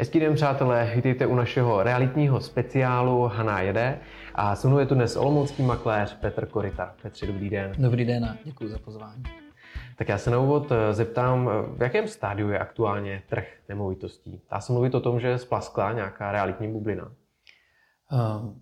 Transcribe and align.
Hezký 0.00 0.20
den, 0.20 0.34
přátelé, 0.34 0.92
vítejte 0.94 1.26
u 1.26 1.34
našeho 1.34 1.82
realitního 1.82 2.40
speciálu 2.40 3.22
Haná 3.22 3.60
jede 3.60 4.00
a 4.34 4.56
se 4.56 4.68
mnou 4.68 4.78
je 4.78 4.86
tu 4.86 4.94
dnes 4.94 5.16
olomoucký 5.16 5.62
makléř 5.62 6.14
Petr 6.14 6.46
Korita. 6.46 6.94
Petře, 7.02 7.26
dobrý 7.26 7.50
den. 7.50 7.72
Dobrý 7.78 8.04
den 8.04 8.24
a 8.24 8.36
děkuji 8.44 8.68
za 8.68 8.78
pozvání. 8.78 9.22
Tak 9.96 10.08
já 10.08 10.18
se 10.18 10.30
na 10.30 10.38
úvod 10.38 10.72
eh, 10.72 10.94
zeptám, 10.94 11.48
eh, 11.48 11.76
v 11.78 11.82
jakém 11.82 12.08
stádiu 12.08 12.48
je 12.48 12.58
aktuálně 12.58 13.22
trh 13.28 13.44
nemovitostí? 13.68 14.40
Dá 14.50 14.60
se 14.60 14.72
mluvit 14.72 14.94
o 14.94 15.00
tom, 15.00 15.20
že 15.20 15.38
splaskla 15.38 15.92
nějaká 15.92 16.32
realitní 16.32 16.72
bublina? 16.72 17.12
Uh, 18.12 18.52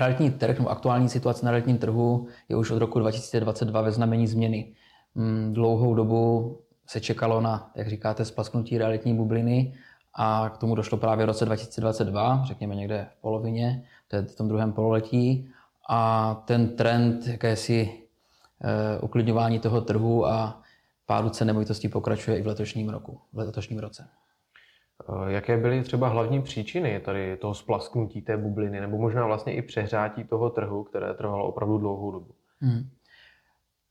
realitní 0.00 0.30
trh, 0.30 0.58
nebo 0.58 0.70
aktuální 0.70 1.08
situace 1.08 1.44
na 1.44 1.50
realitním 1.50 1.78
trhu 1.78 2.28
je 2.48 2.56
už 2.56 2.70
od 2.70 2.78
roku 2.78 2.98
2022 2.98 3.80
ve 3.80 3.92
znamení 3.92 4.26
změny. 4.26 4.74
Mm, 5.14 5.52
dlouhou 5.52 5.94
dobu 5.94 6.58
se 6.86 7.00
čekalo 7.00 7.40
na, 7.40 7.70
jak 7.76 7.88
říkáte, 7.88 8.24
splasknutí 8.24 8.78
realitní 8.78 9.14
bubliny 9.14 9.74
a 10.20 10.50
k 10.54 10.58
tomu 10.58 10.74
došlo 10.74 10.98
právě 10.98 11.24
v 11.24 11.28
roce 11.28 11.44
2022, 11.44 12.44
řekněme 12.44 12.74
někde 12.74 13.08
v 13.18 13.20
polovině, 13.20 13.84
v 14.12 14.34
tom 14.34 14.48
druhém 14.48 14.72
pololetí. 14.72 15.50
A 15.88 16.34
ten 16.44 16.76
trend 16.76 17.26
jakési 17.26 18.02
e, 18.60 18.98
uklidňování 18.98 19.58
toho 19.58 19.80
trhu 19.80 20.26
a 20.26 20.62
pádu 21.06 21.30
cen 21.30 21.46
nemovitostí 21.46 21.88
pokračuje 21.88 22.38
i 22.38 22.42
v 22.42 22.46
letošním 22.46 22.88
roku, 22.88 23.20
v 23.32 23.38
letošním 23.38 23.78
roce. 23.78 24.08
Eh, 25.08 25.32
jaké 25.32 25.56
byly 25.56 25.82
třeba 25.82 26.08
hlavní 26.08 26.42
příčiny 26.42 27.00
tady 27.00 27.36
toho 27.36 27.54
splasknutí 27.54 28.22
té 28.22 28.36
bubliny, 28.36 28.80
nebo 28.80 28.98
možná 28.98 29.26
vlastně 29.26 29.54
i 29.54 29.62
přehrátí 29.62 30.24
toho 30.24 30.50
trhu, 30.50 30.84
které 30.84 31.14
trvalo 31.14 31.48
opravdu 31.48 31.78
dlouhou 31.78 32.10
dobu? 32.10 32.34
Hmm. 32.60 32.90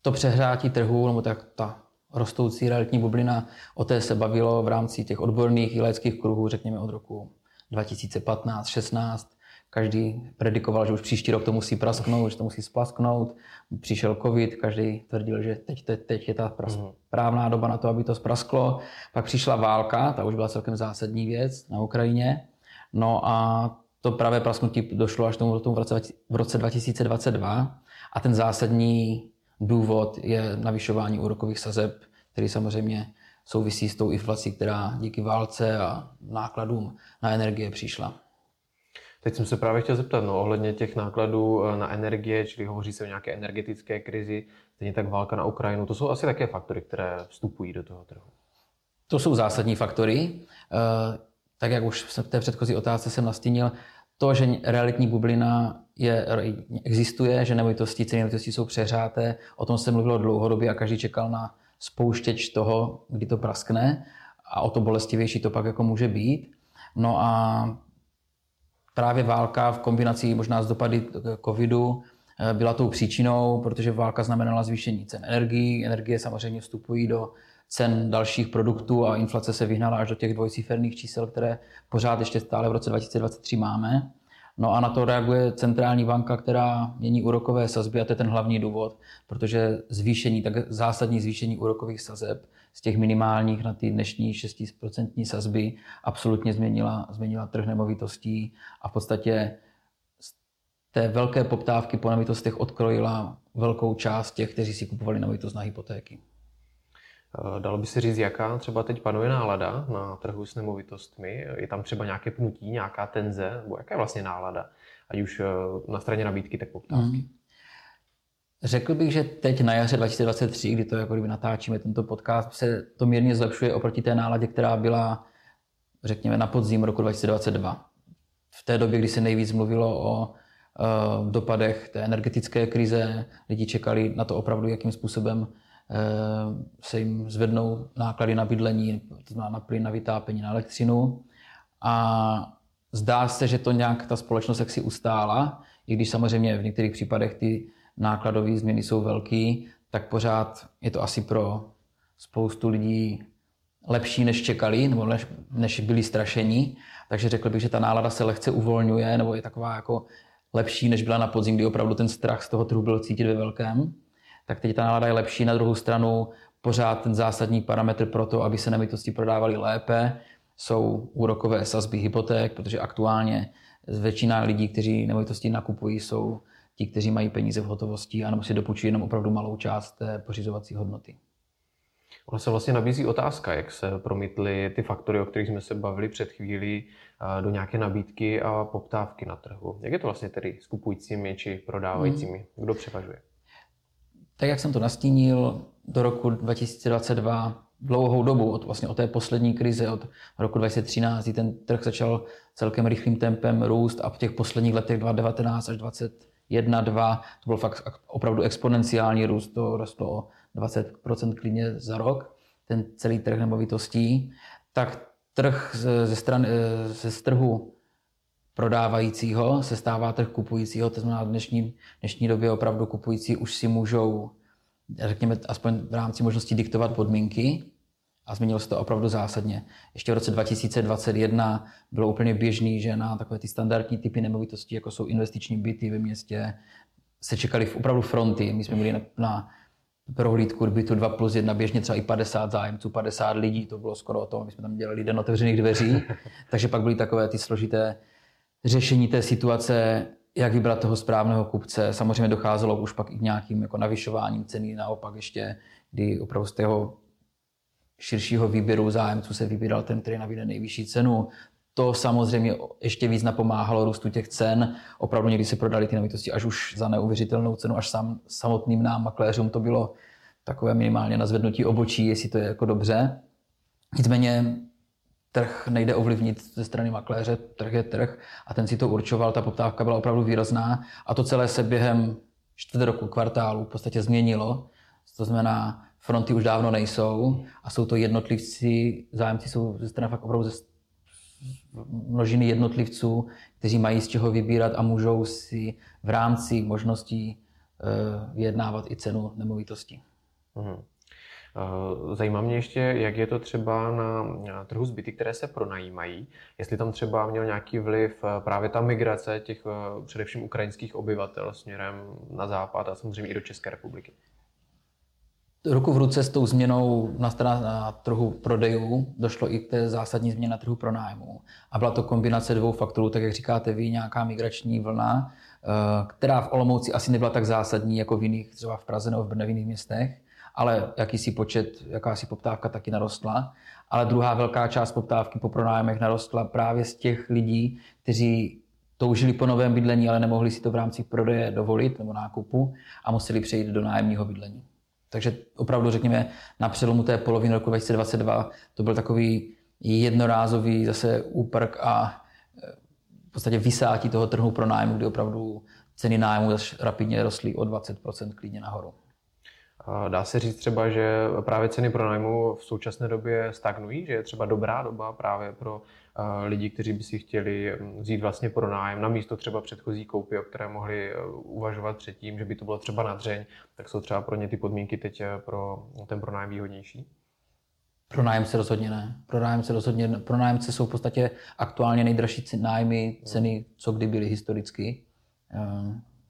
To 0.02 0.12
přehrátí 0.12 0.70
trhu, 0.70 1.08
nebo 1.08 1.22
tak 1.22 1.44
ta 1.56 1.87
rostoucí 2.18 2.70
realitní 2.70 3.00
bublina, 3.00 3.48
o 3.76 3.86
té 3.86 4.02
se 4.02 4.16
bavilo 4.16 4.64
v 4.64 4.68
rámci 4.68 5.06
těch 5.06 5.20
odborných 5.20 5.76
i 5.76 5.82
laických 5.82 6.22
kruhů, 6.22 6.48
řekněme 6.48 6.80
od 6.80 6.90
roku 6.90 7.32
2015-16. 7.72 9.28
Každý 9.70 10.32
predikoval, 10.38 10.86
že 10.86 10.94
už 10.94 11.02
příští 11.02 11.32
rok 11.32 11.44
to 11.44 11.52
musí 11.52 11.76
prasknout, 11.76 12.32
že 12.32 12.38
to 12.38 12.44
musí 12.44 12.62
splasknout. 12.62 13.36
Přišel 13.80 14.18
covid, 14.22 14.56
každý 14.56 15.00
tvrdil, 15.00 15.42
že 15.42 15.56
teď, 15.56 15.86
teď, 15.86 16.06
teď 16.06 16.28
je 16.28 16.34
ta 16.34 16.56
mhm. 16.62 16.88
správná 17.08 17.50
doba 17.50 17.68
na 17.68 17.78
to, 17.78 17.88
aby 17.88 18.04
to 18.04 18.16
sprasklo. 18.16 18.80
Pak 19.14 19.26
přišla 19.26 19.56
válka, 19.56 20.14
ta 20.14 20.24
už 20.24 20.36
byla 20.36 20.48
celkem 20.48 20.76
zásadní 20.76 21.26
věc 21.26 21.70
na 21.70 21.82
Ukrajině. 21.82 22.48
No 22.94 23.28
a 23.28 23.78
to 24.02 24.12
pravé 24.12 24.40
prasknutí 24.40 24.82
došlo 24.82 25.26
až 25.26 25.38
tomu, 25.38 25.60
tomu 25.60 25.76
v, 25.76 25.80
roce, 25.80 26.02
v 26.30 26.36
roce 26.36 26.58
2022 26.58 27.76
a 28.14 28.20
ten 28.20 28.36
zásadní 28.36 29.30
důvod 29.60 30.18
je 30.24 30.58
navyšování 30.58 31.20
úrokových 31.20 31.60
sazeb, 31.60 32.02
který 32.38 32.50
samozřejmě 32.50 33.14
souvisí 33.46 33.90
s 33.90 33.96
tou 33.96 34.12
inflací, 34.12 34.52
která 34.52 34.98
díky 35.00 35.22
válce 35.22 35.78
a 35.78 36.10
nákladům 36.22 36.98
na 37.24 37.32
energie 37.32 37.72
přišla. 37.72 38.20
Teď 39.24 39.36
jsem 39.36 39.46
se 39.46 39.58
právě 39.58 39.82
chtěl 39.82 39.96
zeptat, 39.96 40.24
no, 40.24 40.42
ohledně 40.42 40.74
těch 40.74 40.96
nákladů 40.96 41.66
eh, 41.66 41.78
na 41.78 41.94
energie, 41.94 42.46
čili 42.46 42.68
hovoří 42.68 42.94
se 42.94 43.04
o 43.04 43.08
nějaké 43.08 43.34
energetické 43.34 44.00
krizi, 44.00 44.46
stejně 44.76 44.94
tak 44.94 45.10
válka 45.10 45.36
na 45.36 45.46
Ukrajinu, 45.46 45.86
to 45.86 45.94
jsou 45.94 46.10
asi 46.10 46.26
také 46.26 46.48
faktory, 46.48 46.82
které 46.82 47.18
vstupují 47.30 47.74
do 47.74 47.84
toho 47.84 48.06
trhu. 48.06 48.30
To 49.08 49.20
jsou 49.20 49.36
zásadní 49.36 49.76
faktory. 49.76 50.40
Eh, 50.72 51.18
tak 51.58 51.72
jak 51.72 51.84
už 51.84 52.04
v 52.04 52.30
té 52.30 52.40
předchozí 52.40 52.76
otázce 52.76 53.10
jsem 53.10 53.26
nastínil, 53.26 53.72
to, 54.18 54.34
že 54.34 54.48
realitní 54.64 55.08
bublina 55.08 55.84
je, 55.96 56.26
existuje, 56.84 57.46
že 57.46 57.56
nemovitosti, 57.56 58.06
ceny 58.06 58.20
nemovitostí 58.20 58.52
jsou 58.52 58.66
přehřáté, 58.66 59.36
o 59.56 59.66
tom 59.66 59.78
se 59.78 59.92
mluvilo 59.92 60.18
dlouhodobě 60.18 60.70
a 60.70 60.74
každý 60.74 60.98
čekal 60.98 61.32
na 61.32 61.56
spouštěč 61.80 62.50
toho, 62.50 63.06
kdy 63.10 63.26
to 63.26 63.38
praskne 63.38 64.06
a 64.52 64.62
o 64.62 64.70
to 64.70 64.82
bolestivější 64.82 65.40
to 65.40 65.50
pak 65.50 65.66
jako 65.66 65.84
může 65.84 66.08
být. 66.08 66.52
No 66.96 67.22
a 67.22 67.78
právě 68.94 69.24
válka 69.24 69.72
v 69.72 69.80
kombinaci 69.80 70.36
možná 70.36 70.64
s 70.64 70.68
dopady 70.68 71.08
covidu 71.46 72.04
eh, 72.40 72.54
byla 72.54 72.74
tou 72.74 72.90
příčinou, 72.90 73.62
protože 73.62 73.92
válka 73.92 74.24
znamenala 74.24 74.64
zvýšení 74.64 75.06
cen 75.06 75.26
energií. 75.26 75.86
Energie 75.86 76.20
samozřejmě 76.20 76.62
vstupují 76.62 77.08
do 77.08 77.34
cen 77.70 78.12
dalších 78.12 78.48
produktů 78.48 79.08
a 79.08 79.18
inflace 79.18 79.54
se 79.54 79.66
vyhnala 79.66 79.98
až 79.98 80.10
do 80.10 80.16
těch 80.16 80.34
dvojciferných 80.34 80.96
čísel, 80.96 81.28
které 81.28 81.60
pořád 81.90 82.20
ještě 82.20 82.40
stále 82.40 82.70
v 82.70 82.72
roce 82.72 82.90
2023 82.90 83.58
máme. 83.58 84.12
No 84.58 84.74
a 84.74 84.80
na 84.80 84.90
to 84.90 85.06
reaguje 85.06 85.52
centrální 85.52 86.06
banka, 86.06 86.38
která 86.38 86.96
mění 87.00 87.24
úrokové 87.24 87.68
sazby 87.68 88.02
a 88.02 88.06
to 88.06 88.12
je 88.12 88.16
ten 88.16 88.28
hlavní 88.28 88.60
důvod, 88.60 89.00
protože 89.28 89.82
zvýšení, 89.90 90.42
tak 90.42 90.72
zásadní 90.72 91.22
zvýšení 91.22 91.58
úrokových 91.58 92.02
sazeb 92.02 92.46
z 92.74 92.82
těch 92.82 92.98
minimálních 92.98 93.64
na 93.64 93.74
ty 93.74 93.92
dnešní 93.92 94.34
6% 94.34 95.26
sazby 95.26 95.78
absolutně 96.04 96.54
změnila, 96.54 97.08
změnila 97.12 97.48
trh 97.48 97.66
nemovitostí 97.66 98.54
a 98.82 98.90
v 98.90 98.94
podstatě 98.94 99.58
z 100.22 100.34
té 100.92 101.08
velké 101.08 101.44
poptávky 101.44 101.98
po 101.98 102.10
nemovitostech 102.10 102.60
odkrojila 102.60 103.38
velkou 103.56 103.96
část 103.96 104.32
těch, 104.32 104.54
kteří 104.54 104.74
si 104.74 104.86
kupovali 104.86 105.20
nemovitost 105.20 105.54
na 105.54 105.62
hypotéky. 105.62 106.20
Eh, 107.36 107.60
dalo 107.60 107.78
by 107.78 107.86
se 107.86 108.02
říct, 108.02 108.18
jaká 108.18 108.58
třeba 108.58 108.84
teď 108.84 109.02
panuje 109.02 109.30
nálada 109.30 109.86
na 109.94 110.16
trhu 110.16 110.46
s 110.46 110.56
nemovitostmi? 110.56 111.46
Je 111.58 111.68
tam 111.68 111.84
třeba 111.84 112.06
nějaké 112.06 112.32
pnutí, 112.32 112.72
nějaká 112.72 113.08
tenze, 113.08 113.62
nebo 113.64 113.78
jaká 113.78 113.96
je 113.96 113.98
vlastně 113.98 114.24
nálada? 114.24 114.70
Ať 115.10 115.20
už 115.20 115.40
eh, 115.40 115.46
na 115.92 116.00
straně 116.00 116.26
nabídky, 116.26 116.58
tak 116.58 116.70
poptávky. 116.70 117.18
Mm. 117.18 117.30
Řekl 118.64 118.96
bych, 118.96 119.12
že 119.12 119.24
teď 119.24 119.62
na 119.62 119.74
jaře 119.74 119.98
2023, 119.98 120.72
kdy 120.74 120.86
to 120.86 120.98
jako 120.98 121.14
kdyby 121.14 121.28
natáčíme 121.28 121.80
tento 121.80 122.04
podcast, 122.04 122.54
se 122.54 122.84
to 122.98 123.06
mírně 123.06 123.36
zlepšuje 123.36 123.74
oproti 123.74 124.02
té 124.02 124.16
náladě, 124.16 124.48
která 124.48 124.78
byla, 124.78 125.26
řekněme, 126.04 126.38
na 126.38 126.48
podzim 126.48 126.84
roku 126.84 127.02
2022. 127.02 127.90
V 128.52 128.66
té 128.66 128.78
době, 128.78 129.00
kdy 129.00 129.08
se 129.08 129.22
nejvíc 129.22 129.52
mluvilo 129.52 130.00
o 130.02 130.28
uh, 130.28 131.32
dopadech 131.32 131.90
té 131.90 132.02
energetické 132.02 132.68
krize, 132.68 133.26
lidi 133.50 133.66
čekali 133.66 134.14
na 134.16 134.26
to 134.26 134.36
opravdu, 134.36 134.68
jakým 134.68 134.92
způsobem 134.92 135.48
Eh, 135.48 135.67
se 136.82 137.00
jim 137.00 137.30
zvednou 137.30 137.88
náklady 137.98 138.36
na 138.36 138.46
bydlení, 138.46 139.00
to 139.00 139.34
znamená 139.34 139.50
na 139.50 139.60
plyn, 139.60 139.84
na 139.84 139.92
vytápění, 139.92 140.42
na 140.42 140.52
elektřinu. 140.52 141.24
A 141.82 142.54
zdá 142.92 143.28
se, 143.28 143.48
že 143.48 143.60
to 143.60 143.72
nějak 143.72 144.06
ta 144.06 144.16
společnost 144.16 144.60
jak 144.60 144.70
si 144.70 144.82
ustála, 144.82 145.64
i 145.88 145.96
když 145.96 146.10
samozřejmě 146.10 146.58
v 146.58 146.64
některých 146.64 146.92
případech 146.92 147.34
ty 147.34 147.68
nákladové 147.98 148.58
změny 148.58 148.84
jsou 148.84 149.02
velký, 149.02 149.68
tak 149.90 150.10
pořád 150.10 150.70
je 150.82 150.92
to 150.92 151.04
asi 151.04 151.22
pro 151.22 151.72
spoustu 152.18 152.70
lidí 152.70 153.24
lepší, 153.88 154.26
než 154.26 154.42
čekali, 154.42 154.88
nebo 154.88 155.06
než, 155.06 155.28
než 155.52 155.80
byli 155.80 156.04
strašení. 156.04 156.78
Takže 157.10 157.30
řekl 157.30 157.50
bych, 157.50 157.62
že 157.62 157.70
ta 157.70 157.80
nálada 157.80 158.10
se 158.10 158.24
lehce 158.24 158.52
uvolňuje, 158.52 159.18
nebo 159.18 159.36
je 159.36 159.42
taková 159.42 159.76
jako 159.76 160.06
lepší, 160.54 160.90
než 160.90 161.04
byla 161.04 161.18
na 161.18 161.28
podzim, 161.28 161.56
kdy 161.56 161.66
opravdu 161.66 161.96
ten 161.96 162.08
strach 162.08 162.44
z 162.44 162.50
toho 162.50 162.66
trhu 162.66 162.82
byl 162.82 163.00
cítit 163.00 163.24
ve 163.24 163.34
velkém 163.34 163.94
tak 164.48 164.60
teď 164.60 164.76
ta 164.76 164.84
nálada 164.84 165.08
je 165.08 165.14
lepší. 165.14 165.46
Na 165.46 165.54
druhou 165.54 165.76
stranu 165.76 166.28
pořád 166.62 167.02
ten 167.02 167.16
zásadní 167.16 167.62
parametr 167.62 168.06
pro 168.06 168.26
to, 168.26 168.44
aby 168.44 168.58
se 168.58 168.72
nemovitosti 168.72 169.12
prodávaly 169.12 169.58
lépe, 169.58 170.22
jsou 170.58 171.10
úrokové 171.14 171.66
sazby 171.66 171.98
hypoték, 171.98 172.54
protože 172.54 172.80
aktuálně 172.80 173.50
většina 173.88 174.42
lidí, 174.42 174.68
kteří 174.68 175.08
nemovitosti 175.08 175.50
nakupují, 175.50 176.00
jsou 176.00 176.42
ti, 176.76 176.88
kteří 176.88 177.12
mají 177.12 177.30
peníze 177.30 177.62
v 177.62 177.66
hotovosti 177.66 178.26
a 178.26 178.42
si 178.42 178.54
dopučují 178.54 178.88
jenom 178.88 179.02
opravdu 179.02 179.30
malou 179.30 179.58
část 179.58 179.92
té 179.92 180.20
pořizovací 180.20 180.76
hodnoty. 180.76 181.18
Ona 182.26 182.40
se 182.40 182.50
vlastně 182.50 182.74
nabízí 182.74 183.06
otázka, 183.06 183.54
jak 183.54 183.72
se 183.72 184.00
promítly 184.00 184.74
ty 184.76 184.84
faktory, 184.84 185.20
o 185.20 185.26
kterých 185.26 185.48
jsme 185.48 185.62
se 185.62 185.76
bavili 185.76 186.10
před 186.10 186.32
chvílí, 186.32 186.88
do 187.42 187.50
nějaké 187.50 187.78
nabídky 187.78 188.42
a 188.42 188.64
poptávky 188.72 189.26
na 189.26 189.36
trhu. 189.36 189.80
Jak 189.82 189.94
je 189.94 190.00
to 190.00 190.08
vlastně 190.08 190.30
tedy 190.30 190.60
s 190.62 190.68
kupujícími 190.68 191.36
či 191.36 191.58
prodávajícími? 191.66 192.38
Hmm. 192.38 192.66
Kdo 192.66 192.74
převažuje? 192.74 193.22
Tak 194.38 194.50
jak 194.50 194.60
jsem 194.60 194.74
to 194.74 194.80
nastínil, 194.80 195.66
do 195.88 196.04
roku 196.04 196.30
2022 196.30 197.64
dlouhou 197.82 198.24
dobu, 198.24 198.52
od, 198.52 198.64
vlastně 198.64 198.88
od 198.88 198.98
té 198.98 199.08
poslední 199.08 199.54
krize, 199.54 199.90
od 199.90 200.08
roku 200.40 200.60
2013, 200.60 201.24
kdy 201.24 201.34
ten 201.34 201.58
trh 201.66 201.84
začal 201.84 202.26
celkem 202.56 202.86
rychlým 202.86 203.16
tempem 203.16 203.64
růst 203.64 204.00
a 204.04 204.10
v 204.10 204.18
těch 204.18 204.32
posledních 204.32 204.74
letech 204.74 205.00
2019 205.00 205.70
až 205.70 205.78
2021, 205.78 206.82
2, 206.82 207.16
to 207.16 207.50
byl 207.50 207.58
fakt 207.58 208.02
opravdu 208.08 208.42
exponenciální 208.42 209.26
růst, 209.26 209.48
to 209.48 209.78
rostlo 209.78 210.12
o 210.12 210.28
20% 210.56 211.36
klidně 211.36 211.80
za 211.80 211.98
rok, 211.98 212.36
ten 212.68 212.86
celý 212.96 213.20
trh 213.20 213.40
nemovitostí, 213.40 214.32
tak 214.74 215.08
trh 215.34 215.76
ze, 215.76 216.16
strany, 216.16 216.48
ze 216.86 217.24
trhu 217.24 217.74
prodávajícího 218.58 219.64
se 219.64 219.76
stává 219.76 220.14
trh 220.14 220.28
kupujícího, 220.28 220.90
to 220.90 221.02
znamená 221.02 221.24
v 221.24 221.28
dnešní, 221.28 221.74
dnešní 222.02 222.28
době 222.28 222.52
opravdu 222.52 222.86
kupující 222.86 223.38
už 223.38 223.56
si 223.56 223.68
můžou, 223.68 224.32
řekněme, 225.00 225.38
aspoň 225.50 225.78
v 225.78 225.94
rámci 225.94 226.24
možnosti 226.24 226.56
diktovat 226.56 226.96
podmínky 226.96 227.64
a 228.26 228.36
změnilo 228.36 228.60
se 228.60 228.70
to 228.70 228.80
opravdu 228.80 229.08
zásadně. 229.08 229.66
Ještě 229.94 230.12
v 230.12 230.16
roce 230.16 230.32
2021 230.32 231.66
bylo 231.92 232.10
úplně 232.10 232.34
běžný, 232.34 232.82
že 232.82 232.96
na 232.96 233.18
takové 233.18 233.40
ty 233.40 233.48
standardní 233.48 233.98
typy 233.98 234.22
nemovitostí, 234.22 234.76
jako 234.76 234.92
jsou 234.92 235.06
investiční 235.06 235.58
byty 235.58 235.90
ve 235.90 236.00
městě, 236.00 236.54
se 237.22 237.38
čekali 237.38 237.66
v 237.66 237.76
opravdu 237.76 238.02
fronty. 238.02 238.54
My 238.54 238.64
jsme 238.64 238.76
byli 238.76 238.94
na, 238.94 239.02
na 239.18 239.50
prohlídku 240.16 240.68
bytu 240.68 240.96
2 240.96 241.10
plus 241.10 241.36
1 241.36 241.54
běžně 241.54 241.82
třeba 241.82 241.96
i 241.96 242.02
50 242.02 242.52
zájemců, 242.52 242.90
50 242.90 243.32
lidí, 243.32 243.66
to 243.66 243.78
bylo 243.78 243.96
skoro 243.96 244.22
o 244.22 244.26
tom, 244.26 244.46
my 244.46 244.52
jsme 244.52 244.62
tam 244.62 244.78
dělali 244.78 245.04
den 245.04 245.20
otevřených 245.20 245.58
dveří, 245.58 246.02
takže 246.52 246.68
pak 246.68 246.82
byly 246.82 246.96
takové 246.96 247.28
ty 247.28 247.38
složité 247.38 247.96
řešení 248.68 249.08
té 249.08 249.22
situace, 249.22 250.06
jak 250.38 250.54
vybrat 250.54 250.80
toho 250.80 250.96
správného 250.96 251.46
kupce. 251.46 251.94
Samozřejmě 251.94 252.28
docházelo 252.28 252.82
už 252.82 252.92
pak 252.92 253.12
i 253.12 253.18
k 253.18 253.22
nějakým 253.22 253.62
jako 253.62 253.78
navyšováním 253.78 254.46
ceny, 254.46 254.76
naopak 254.76 255.16
ještě, 255.16 255.56
kdy 255.92 256.20
opravdu 256.20 256.46
z 256.46 256.52
toho 256.52 256.98
širšího 258.00 258.48
výběru 258.48 258.92
zájemců 258.92 259.34
se 259.34 259.46
vybíral 259.46 259.84
ten, 259.84 260.02
který 260.02 260.18
nabídne 260.18 260.46
nejvyšší 260.46 260.86
cenu. 260.86 261.28
To 261.74 261.94
samozřejmě 261.94 262.56
ještě 262.82 263.08
víc 263.08 263.24
napomáhalo 263.24 263.86
růstu 263.86 264.10
těch 264.10 264.28
cen. 264.28 264.76
Opravdu 265.00 265.30
někdy 265.30 265.46
se 265.46 265.56
prodali 265.56 265.88
ty 265.88 265.96
nemovitosti 265.96 266.32
až 266.32 266.46
už 266.46 266.74
za 266.78 266.88
neuvěřitelnou 266.88 267.56
cenu, 267.56 267.78
až 267.78 267.90
sam, 267.90 268.20
samotným 268.28 268.84
nám 268.84 269.04
makléřům 269.04 269.50
to 269.50 269.60
bylo 269.60 269.94
takové 270.44 270.74
minimálně 270.74 271.18
na 271.18 271.26
zvednutí 271.26 271.66
obočí, 271.66 272.06
jestli 272.08 272.30
to 272.30 272.38
je 272.38 272.44
jako 272.44 272.66
dobře. 272.66 273.20
Nicméně 273.98 274.56
trh 275.32 275.68
nejde 275.68 275.96
ovlivnit 275.96 276.54
ze 276.54 276.66
strany 276.66 276.92
makléře, 276.92 277.36
trh 277.36 277.74
je 277.74 277.84
trh 277.84 278.20
a 278.48 278.54
ten 278.54 278.68
si 278.68 278.78
to 278.78 278.90
určoval, 278.90 279.32
ta 279.32 279.42
poptávka 279.42 279.84
byla 279.84 279.98
opravdu 279.98 280.24
výrazná 280.24 280.84
a 281.06 281.14
to 281.14 281.24
celé 281.24 281.48
se 281.48 281.64
během 281.64 282.18
čtvrt 282.56 282.86
roku, 282.86 283.08
kvartálu 283.08 283.66
v 283.66 283.68
podstatě 283.68 284.02
změnilo. 284.02 284.70
To 285.18 285.26
znamená, 285.26 285.86
fronty 286.00 286.34
už 286.34 286.44
dávno 286.44 286.72
nejsou 286.72 287.46
a 287.64 287.70
jsou 287.70 287.86
to 287.86 287.96
jednotlivci, 287.96 289.06
zájemci 289.12 289.50
jsou 289.50 289.78
ze 289.80 289.90
strany 289.90 290.12
fakt 290.12 290.24
opravdu 290.24 290.50
ze 290.50 290.58
množiny 292.08 292.48
jednotlivců, 292.48 293.28
kteří 293.60 293.80
mají 293.80 294.02
z 294.02 294.08
čeho 294.08 294.32
vybírat 294.32 294.74
a 294.76 294.82
můžou 294.82 295.26
si 295.26 295.76
v 296.04 296.10
rámci 296.10 296.62
možností 296.62 297.38
eh, 297.38 298.34
vyjednávat 298.34 298.92
i 298.92 298.96
cenu 298.96 299.32
nemovitosti. 299.36 300.02
Mhm. 300.56 300.84
Eh, 301.56 302.16
zajímá 302.16 302.42
mě 302.42 302.56
ještě, 302.56 302.80
jak 302.80 303.18
je 303.18 303.28
to 303.28 303.40
třeba 303.40 303.92
na 304.46 304.66
trhu 304.66 304.86
zbyty, 304.86 305.12
které 305.12 305.34
se 305.34 305.48
pronajímají. 305.48 306.28
Jestli 306.58 306.78
tam 306.78 306.92
třeba 306.92 307.28
měl 307.28 307.46
nějaký 307.46 307.80
vliv 307.80 308.24
eh, 308.24 308.42
právě 308.42 308.70
ta 308.70 308.82
migrace 308.82 309.40
těch 309.40 309.64
především 310.06 310.44
ukrajinských 310.44 310.96
obyvatel 310.96 311.54
směrem 311.54 312.02
na 312.32 312.48
západ 312.48 312.90
a 312.90 312.96
samozřejmě 312.96 313.32
i 313.32 313.34
do 313.34 313.42
České 313.42 313.70
republiky 313.70 314.14
ruku 315.72 315.94
v 315.94 315.98
ruce 315.98 316.24
s 316.24 316.30
tou 316.30 316.46
změnou 316.46 317.16
na, 317.18 317.36
na 317.44 317.92
trhu 317.92 318.32
prodejů 318.32 319.14
došlo 319.18 319.54
i 319.54 319.60
k 319.60 319.70
té 319.70 319.90
zásadní 319.90 320.32
změně 320.32 320.50
na 320.50 320.58
trhu 320.58 320.76
pronájmu. 320.76 321.42
A 321.72 321.80
byla 321.80 321.92
to 321.92 322.04
kombinace 322.04 322.56
dvou 322.56 322.72
faktorů, 322.72 323.10
tak 323.10 323.24
jak 323.24 323.34
říkáte 323.34 323.74
vy, 323.74 323.90
nějaká 323.90 324.24
migrační 324.24 324.80
vlna, 324.80 325.32
eh, 325.64 325.68
která 326.08 326.42
v 326.42 326.54
Olomouci 326.54 326.94
asi 326.94 327.12
nebyla 327.12 327.30
tak 327.30 327.46
zásadní 327.46 327.98
jako 327.98 328.18
v 328.18 328.24
jiných, 328.24 328.50
třeba 328.50 328.78
v 328.78 328.86
Praze 328.86 329.12
nebo 329.12 329.24
v 329.24 329.28
Brně 329.28 329.46
v 329.46 329.50
jiných 329.50 329.66
městech, 329.66 330.22
ale 330.58 330.94
jakýsi 330.98 331.32
počet, 331.32 331.84
jakási 331.88 332.26
poptávka 332.26 332.70
taky 332.70 332.92
narostla. 332.92 333.54
Ale 333.90 334.06
druhá 334.06 334.34
velká 334.34 334.68
část 334.68 334.92
poptávky 334.92 335.40
po 335.40 335.50
pronájmech 335.50 336.00
narostla 336.00 336.44
právě 336.44 336.86
z 336.86 336.96
těch 336.96 337.30
lidí, 337.30 337.80
kteří 338.04 338.62
toužili 338.98 339.34
po 339.34 339.46
novém 339.46 339.74
bydlení, 339.74 340.10
ale 340.10 340.20
nemohli 340.20 340.52
si 340.52 340.62
to 340.62 340.72
v 340.72 340.76
rámci 340.76 341.04
prodeje 341.04 341.52
dovolit 341.52 342.00
nebo 342.00 342.14
nákupu 342.14 342.74
a 343.06 343.12
museli 343.12 343.40
přejít 343.40 343.68
do 343.68 343.82
nájemního 343.82 344.26
bydlení. 344.26 344.64
Takže 345.10 345.38
opravdu 345.56 345.92
řekněme 345.92 346.30
na 346.60 346.70
přelomu 346.70 347.04
té 347.04 347.18
poloviny 347.18 347.54
roku 347.54 347.70
2022 347.70 348.50
to 348.74 348.84
byl 348.84 348.96
takový 348.96 349.54
jednorázový 349.80 350.86
zase 350.86 351.24
úprk 351.24 351.78
a 351.82 352.22
e, 352.64 352.72
v 353.30 353.32
podstatě 353.32 353.58
vysátí 353.60 354.10
toho 354.10 354.28
trhu 354.28 354.52
pro 354.52 354.66
nájmu, 354.66 354.98
kdy 354.98 355.06
opravdu 355.06 355.64
ceny 355.96 356.18
nájmu 356.18 356.58
rapidně 356.80 357.24
rostly 357.24 357.56
o 357.56 357.62
20% 357.62 358.34
klidně 358.36 358.62
nahoru. 358.62 358.94
Dá 360.10 360.24
se 360.24 360.40
říct 360.40 360.56
třeba, 360.56 360.90
že 360.90 361.28
právě 361.42 361.70
ceny 361.70 361.90
pro 361.90 362.06
nájmu 362.06 362.56
v 362.56 362.64
současné 362.64 363.08
době 363.08 363.54
stagnují, 363.54 364.06
že 364.06 364.14
je 364.14 364.24
třeba 364.24 364.46
dobrá 364.46 364.84
doba 364.84 365.14
právě 365.14 365.52
pro 365.52 365.82
lidi, 366.46 366.70
kteří 366.70 366.94
by 366.94 367.04
si 367.04 367.20
chtěli 367.20 367.78
mm, 367.80 368.02
vzít 368.02 368.22
vlastně 368.22 368.50
pro 368.50 368.70
nájem 368.70 369.02
na 369.02 369.10
místo 369.10 369.38
třeba 369.38 369.62
předchozí 369.62 370.06
koupy, 370.06 370.38
o 370.38 370.44
které 370.44 370.68
mohli 370.68 371.12
e, 371.12 371.16
uvažovat 371.32 371.98
předtím, 371.98 372.38
že 372.38 372.46
by 372.46 372.56
to 372.56 372.66
bylo 372.66 372.78
třeba 372.78 373.04
na 373.04 373.14
dřeň, 373.14 373.46
tak 373.76 373.90
jsou 373.90 374.02
třeba 374.02 374.22
pro 374.22 374.36
ně 374.36 374.48
ty 374.48 374.58
podmínky 374.58 374.98
teď 374.98 375.22
e, 375.22 375.38
pro 375.38 375.88
ten 376.08 376.22
pronájem 376.22 376.50
výhodnější? 376.50 377.08
Pro 378.08 378.24
nájemce 378.24 378.58
rozhodně 378.58 378.90
ne. 378.90 379.16
Pro 379.28 379.40
nájemce 379.40 379.74
rozhodně 379.74 380.08
ne. 380.08 380.20
Pro 380.20 380.38
nájemce 380.38 380.72
jsou 380.72 380.86
v 380.86 380.92
podstatě 380.92 381.32
aktuálně 381.58 382.04
nejdražší 382.04 382.62
nájmy, 382.62 383.18
ceny, 383.26 383.66
co 383.78 383.92
kdy 383.92 384.08
byly 384.08 384.26
historicky. 384.26 385.04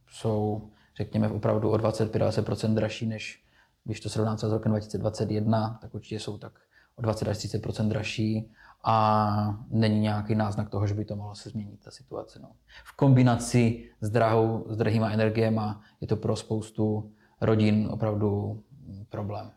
Jsou, 0.09 0.69
řekněme, 0.97 1.29
opravdu 1.29 1.69
o 1.69 1.77
25-20% 1.77 2.73
dražší, 2.73 3.05
než 3.05 3.43
když 3.87 3.99
to 3.99 4.09
srovnáte 4.09 4.49
s 4.49 4.51
rokem 4.51 4.71
2021, 4.71 5.79
tak 5.81 5.95
určitě 5.95 6.19
jsou 6.19 6.37
tak 6.37 6.51
o 6.95 7.01
20 7.01 7.27
až 7.27 7.37
30% 7.37 7.87
dražší 7.87 8.51
a 8.83 9.57
není 9.69 9.99
nějaký 9.99 10.35
náznak 10.35 10.69
toho, 10.69 10.87
že 10.87 10.93
by 10.93 11.05
to 11.05 11.15
mohlo 11.15 11.35
se 11.35 11.49
změnit 11.49 11.79
ta 11.83 11.91
situace. 11.91 12.39
No. 12.39 12.51
V 12.85 12.95
kombinaci 12.95 13.89
s, 14.01 14.09
drahou, 14.09 14.65
s 14.69 14.77
drahýma 14.77 15.09
energiemi 15.09 15.61
je 16.01 16.07
to 16.07 16.15
pro 16.15 16.35
spoustu 16.35 17.11
rodin 17.41 17.87
opravdu 17.91 18.63
problém. 19.09 19.51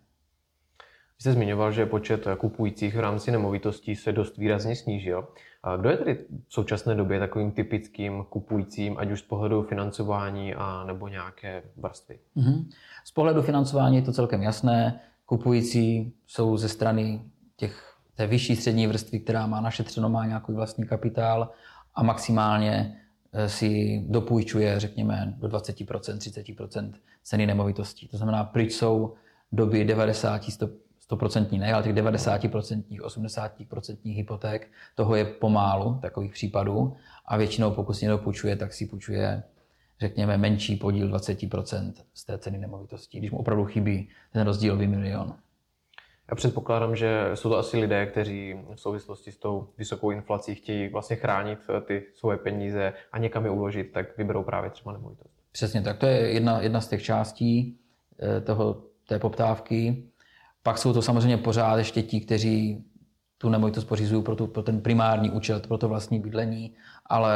Vy 1.20 1.22
jste 1.22 1.32
zmiňoval, 1.32 1.72
že 1.72 1.87
počet 1.87 2.26
kupujících 2.38 2.96
v 2.96 3.00
rámci 3.00 3.31
nemovitostí 3.31 3.96
se 3.96 4.12
dost 4.12 4.37
výrazně 4.37 4.76
snížil. 4.76 5.28
A 5.62 5.76
kdo 5.76 5.90
je 5.90 5.96
tedy 5.96 6.14
v 6.49 6.55
současné 6.55 6.94
době 6.94 7.19
takovým 7.19 7.50
typickým 7.50 8.25
kupujícím, 8.28 8.99
ať 8.99 9.11
už 9.11 9.20
z 9.20 9.22
pohledu 9.22 9.62
financování 9.62 10.55
a 10.55 10.84
nebo 10.84 11.08
nějaké 11.08 11.62
vrstvy? 11.76 12.19
Mm-hmm. 12.37 12.67
Z 13.05 13.11
pohledu 13.11 13.43
financování 13.43 13.96
je 13.96 14.02
to 14.02 14.12
celkem 14.12 14.43
jasné. 14.43 15.00
Kupující 15.26 16.12
jsou 16.26 16.56
ze 16.56 16.69
strany 16.69 17.22
těch, 17.56 17.94
té 18.14 18.26
vyšší 18.26 18.56
střední 18.56 18.87
vrstvy, 18.87 19.20
která 19.20 19.46
má 19.46 19.61
našetřeno, 19.61 20.08
má 20.08 20.26
nějaký 20.26 20.52
vlastní 20.52 20.87
kapitál 20.87 21.50
a 21.94 22.02
maximálně 22.02 23.00
eh, 23.32 23.49
si 23.49 24.02
dopůjčuje, 24.08 24.81
řekněme, 24.81 25.34
do 25.38 25.49
20%, 25.49 25.84
30% 25.84 26.93
ceny 27.22 27.46
nemovitostí. 27.46 28.08
To 28.08 28.17
znamená, 28.17 28.44
pryč 28.44 28.72
jsou 28.72 29.14
doby 29.52 29.84
90, 29.84 30.43
100% 30.43 30.70
ne, 31.58 31.72
ale 31.74 31.82
těch 31.82 31.94
90%, 31.94 32.82
80% 33.00 33.96
hypoték, 34.04 34.68
toho 34.94 35.16
je 35.16 35.24
pomálu, 35.24 35.98
takových 36.02 36.32
případů. 36.32 36.96
A 37.26 37.36
většinou, 37.36 37.70
pokud 37.70 37.94
si 37.94 38.04
někdo 38.04 38.18
půjčuje, 38.18 38.56
tak 38.56 38.72
si 38.72 38.86
půjčuje 38.86 39.42
řekněme, 40.00 40.38
menší 40.38 40.76
podíl 40.76 41.08
20% 41.08 41.92
z 42.14 42.24
té 42.24 42.38
ceny 42.38 42.58
nemovitostí, 42.58 43.18
když 43.18 43.30
mu 43.30 43.38
opravdu 43.38 43.64
chybí 43.64 44.08
ten 44.32 44.46
rozdílový 44.46 44.86
milion. 44.86 45.34
Já 46.30 46.34
předpokládám, 46.36 46.96
že 46.96 47.30
jsou 47.34 47.48
to 47.48 47.58
asi 47.58 47.78
lidé, 47.78 48.06
kteří 48.06 48.54
v 48.74 48.80
souvislosti 48.80 49.32
s 49.32 49.36
tou 49.36 49.68
vysokou 49.78 50.10
inflací 50.10 50.54
chtějí 50.54 50.88
vlastně 50.88 51.16
chránit 51.16 51.58
eh, 51.69 51.81
ty 51.81 52.06
svoje 52.14 52.38
peníze 52.38 52.93
a 53.12 53.19
někam 53.19 53.44
je 53.44 53.50
uložit, 53.50 53.93
tak 53.93 54.19
vyberou 54.19 54.43
právě 54.43 54.70
třeba 54.70 54.93
nemovitost. 54.93 55.31
Přesně 55.52 55.82
tak, 55.82 55.98
to 55.98 56.06
je 56.06 56.32
jedna, 56.32 56.60
jedna 56.60 56.81
z 56.81 56.88
těch 56.88 57.02
částí 57.02 57.79
eh, 58.22 58.40
toho, 58.40 58.82
té 59.08 59.19
poptávky. 59.19 60.09
Pak 60.62 60.79
jsou 60.79 60.93
to 60.93 61.02
samozřejmě 61.02 61.36
pořád 61.36 61.76
ještě 61.76 62.02
ti, 62.02 62.20
kteří 62.20 62.84
tu 63.38 63.48
nemovitost 63.48 63.84
pořizují 63.84 64.22
pro, 64.22 64.36
tu, 64.36 64.46
pro 64.46 64.62
ten 64.62 64.81
primární 64.81 65.31
účel, 65.31 65.60
pro 65.60 65.79
to 65.79 65.88
vlastní 65.88 66.20
bydlení, 66.20 66.74
ale 67.06 67.32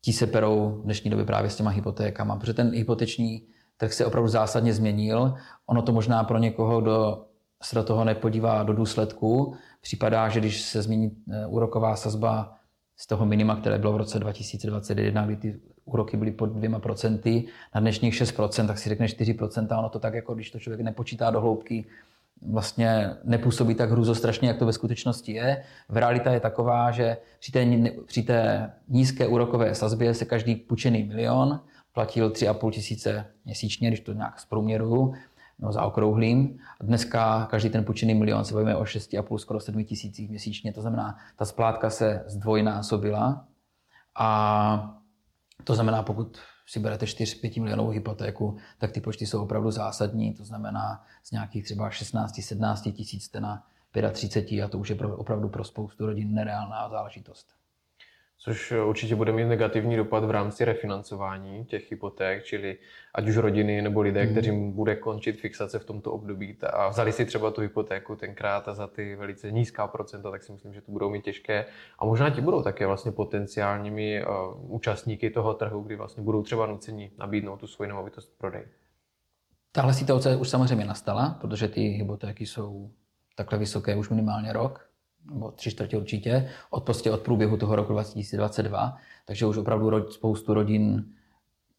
ti 0.00 0.12
se 0.12 0.26
perou 0.26 0.78
v 0.80 0.84
dnešní 0.84 1.10
době 1.10 1.24
právě 1.26 1.50
s 1.50 1.56
těma 1.56 1.70
hypotékama, 1.70 2.36
protože 2.36 2.54
ten 2.54 2.70
hypoteční 2.70 3.42
trh 3.76 3.92
se 3.92 4.06
opravdu 4.06 4.28
zásadně 4.28 4.74
změnil. 4.74 5.34
Ono 5.66 5.82
to 5.82 5.92
možná 5.92 6.24
pro 6.24 6.38
někoho, 6.38 6.80
kdo 6.80 7.24
se 7.62 7.76
do 7.76 7.84
toho 7.84 8.04
nepodívá 8.04 8.62
do 8.62 8.72
důsledku, 8.72 9.56
připadá, 9.80 10.28
že 10.28 10.40
když 10.40 10.62
se 10.62 10.82
změní 10.82 11.10
eh, 11.32 11.46
úroková 11.46 11.96
sazba 11.96 12.54
z 12.96 13.06
toho 13.06 13.26
minima, 13.26 13.56
které 13.56 13.78
bylo 13.78 13.92
v 13.92 13.96
roce 13.96 14.18
2021, 14.18 15.26
kdy 15.26 15.36
ty 15.36 15.60
úroky 15.84 16.16
byly 16.16 16.32
pod 16.32 16.46
dvěma 16.46 16.78
procenty, 16.78 17.44
na 17.74 17.80
dnešních 17.80 18.14
6%, 18.14 18.66
tak 18.66 18.78
si 18.78 18.88
řekne 18.88 19.06
4%, 19.06 19.78
ono 19.78 19.88
to 19.88 19.98
tak 19.98 20.14
jako, 20.14 20.34
když 20.34 20.50
to 20.50 20.58
člověk 20.58 20.80
nepočítá 20.80 21.30
do 21.30 21.40
hloubky, 21.40 21.84
vlastně 22.46 23.10
nepůsobí 23.24 23.74
tak 23.74 23.90
hrůzostrašně, 23.90 24.48
jak 24.48 24.58
to 24.58 24.66
ve 24.66 24.72
skutečnosti 24.72 25.32
je. 25.32 25.64
V 25.88 25.96
realita 25.96 26.32
je 26.32 26.40
taková, 26.40 26.90
že 26.90 27.16
při 27.40 27.52
té, 27.52 27.66
při 28.06 28.22
té 28.22 28.72
nízké 28.88 29.26
úrokové 29.26 29.74
sazbě 29.74 30.14
se 30.14 30.24
každý 30.24 30.54
půjčený 30.54 31.02
milion 31.02 31.60
platil 31.92 32.30
3,5 32.30 32.70
tisíce 32.70 33.26
měsíčně, 33.44 33.88
když 33.88 34.00
to 34.00 34.12
nějak 34.12 34.40
zprůměruju, 34.40 35.14
no 35.58 35.72
za 35.72 35.82
okrouhlým. 35.82 36.58
A 36.80 36.84
dneska 36.84 37.46
každý 37.50 37.70
ten 37.70 37.84
půjčený 37.84 38.14
milion 38.14 38.44
se 38.44 38.54
bavíme 38.54 38.76
o 38.76 38.82
6,5, 38.82 39.38
skoro 39.38 39.60
7 39.60 39.84
tisících 39.84 40.30
měsíčně. 40.30 40.72
To 40.72 40.80
znamená, 40.80 41.16
ta 41.36 41.44
splátka 41.44 41.90
se 41.90 42.24
zdvojnásobila 42.26 43.44
a 44.14 45.00
to 45.64 45.74
znamená, 45.74 46.02
pokud 46.02 46.38
si 46.66 46.80
berete 46.80 47.06
4-5 47.06 47.60
milionovou 47.60 47.90
hypotéku, 47.90 48.56
tak 48.78 48.92
ty 48.92 49.00
počty 49.00 49.26
jsou 49.26 49.42
opravdu 49.42 49.70
zásadní. 49.70 50.34
To 50.34 50.44
znamená 50.44 51.04
z 51.22 51.30
nějakých 51.30 51.64
třeba 51.64 51.90
16-17 51.90 52.92
tisíc 52.92 53.32
na 53.32 53.66
35 54.12 54.62
a 54.62 54.68
to 54.68 54.78
už 54.78 54.90
je 54.90 54.96
opravdu 54.96 55.48
pro 55.48 55.64
spoustu 55.64 56.06
rodin 56.06 56.34
nereálná 56.34 56.88
záležitost. 56.88 57.63
Což 58.38 58.72
určitě 58.72 59.16
bude 59.16 59.32
mít 59.32 59.44
negativní 59.44 59.96
dopad 59.96 60.24
v 60.24 60.30
rámci 60.30 60.64
refinancování 60.64 61.64
těch 61.64 61.90
hypoték, 61.90 62.44
čili 62.44 62.78
ať 63.14 63.28
už 63.28 63.36
rodiny 63.36 63.82
nebo 63.82 64.00
lidé, 64.00 64.22
hmm. 64.22 64.30
kteřím 64.30 64.72
bude 64.72 64.96
končit 64.96 65.40
fixace 65.40 65.78
v 65.78 65.84
tomto 65.84 66.12
období 66.12 66.58
a 66.72 66.88
vzali 66.88 67.12
si 67.12 67.24
třeba 67.24 67.50
tu 67.50 67.60
hypotéku 67.60 68.16
tenkrát 68.16 68.68
a 68.68 68.74
za 68.74 68.86
ty 68.86 69.16
velice 69.16 69.52
nízká 69.52 69.86
procenta, 69.86 70.30
tak 70.30 70.42
si 70.42 70.52
myslím, 70.52 70.74
že 70.74 70.80
to 70.80 70.92
budou 70.92 71.10
mít 71.10 71.24
těžké. 71.24 71.66
A 71.98 72.04
možná 72.04 72.30
ti 72.30 72.40
budou 72.40 72.62
také 72.62 72.86
vlastně 72.86 73.12
potenciálními 73.12 74.24
uh, 74.24 74.74
účastníky 74.74 75.30
toho 75.30 75.54
trhu, 75.54 75.82
kdy 75.82 75.96
vlastně 75.96 76.22
budou 76.22 76.42
třeba 76.42 76.66
nuceni 76.66 77.10
nabídnout 77.18 77.60
tu 77.60 77.66
svoji 77.66 77.88
nemovitost 77.88 78.38
prodej. 78.38 78.64
Tahle 79.72 79.94
situace 79.94 80.36
už 80.36 80.48
samozřejmě 80.48 80.84
nastala, 80.84 81.38
protože 81.40 81.68
ty 81.68 81.80
hypotéky 81.80 82.46
jsou 82.46 82.90
takhle 83.36 83.58
vysoké 83.58 83.96
už 83.96 84.08
minimálně 84.08 84.52
rok 84.52 84.93
nebo 85.30 85.50
tři 85.50 85.70
čtvrtě 85.70 85.96
určitě, 85.96 86.48
od, 86.70 86.84
prostě 86.84 87.10
od 87.10 87.20
průběhu 87.20 87.56
toho 87.56 87.76
roku 87.76 87.92
2022, 87.92 88.96
takže 89.26 89.46
už 89.46 89.56
opravdu 89.56 89.90
ro, 89.90 90.10
spoustu 90.10 90.54
rodin 90.54 91.04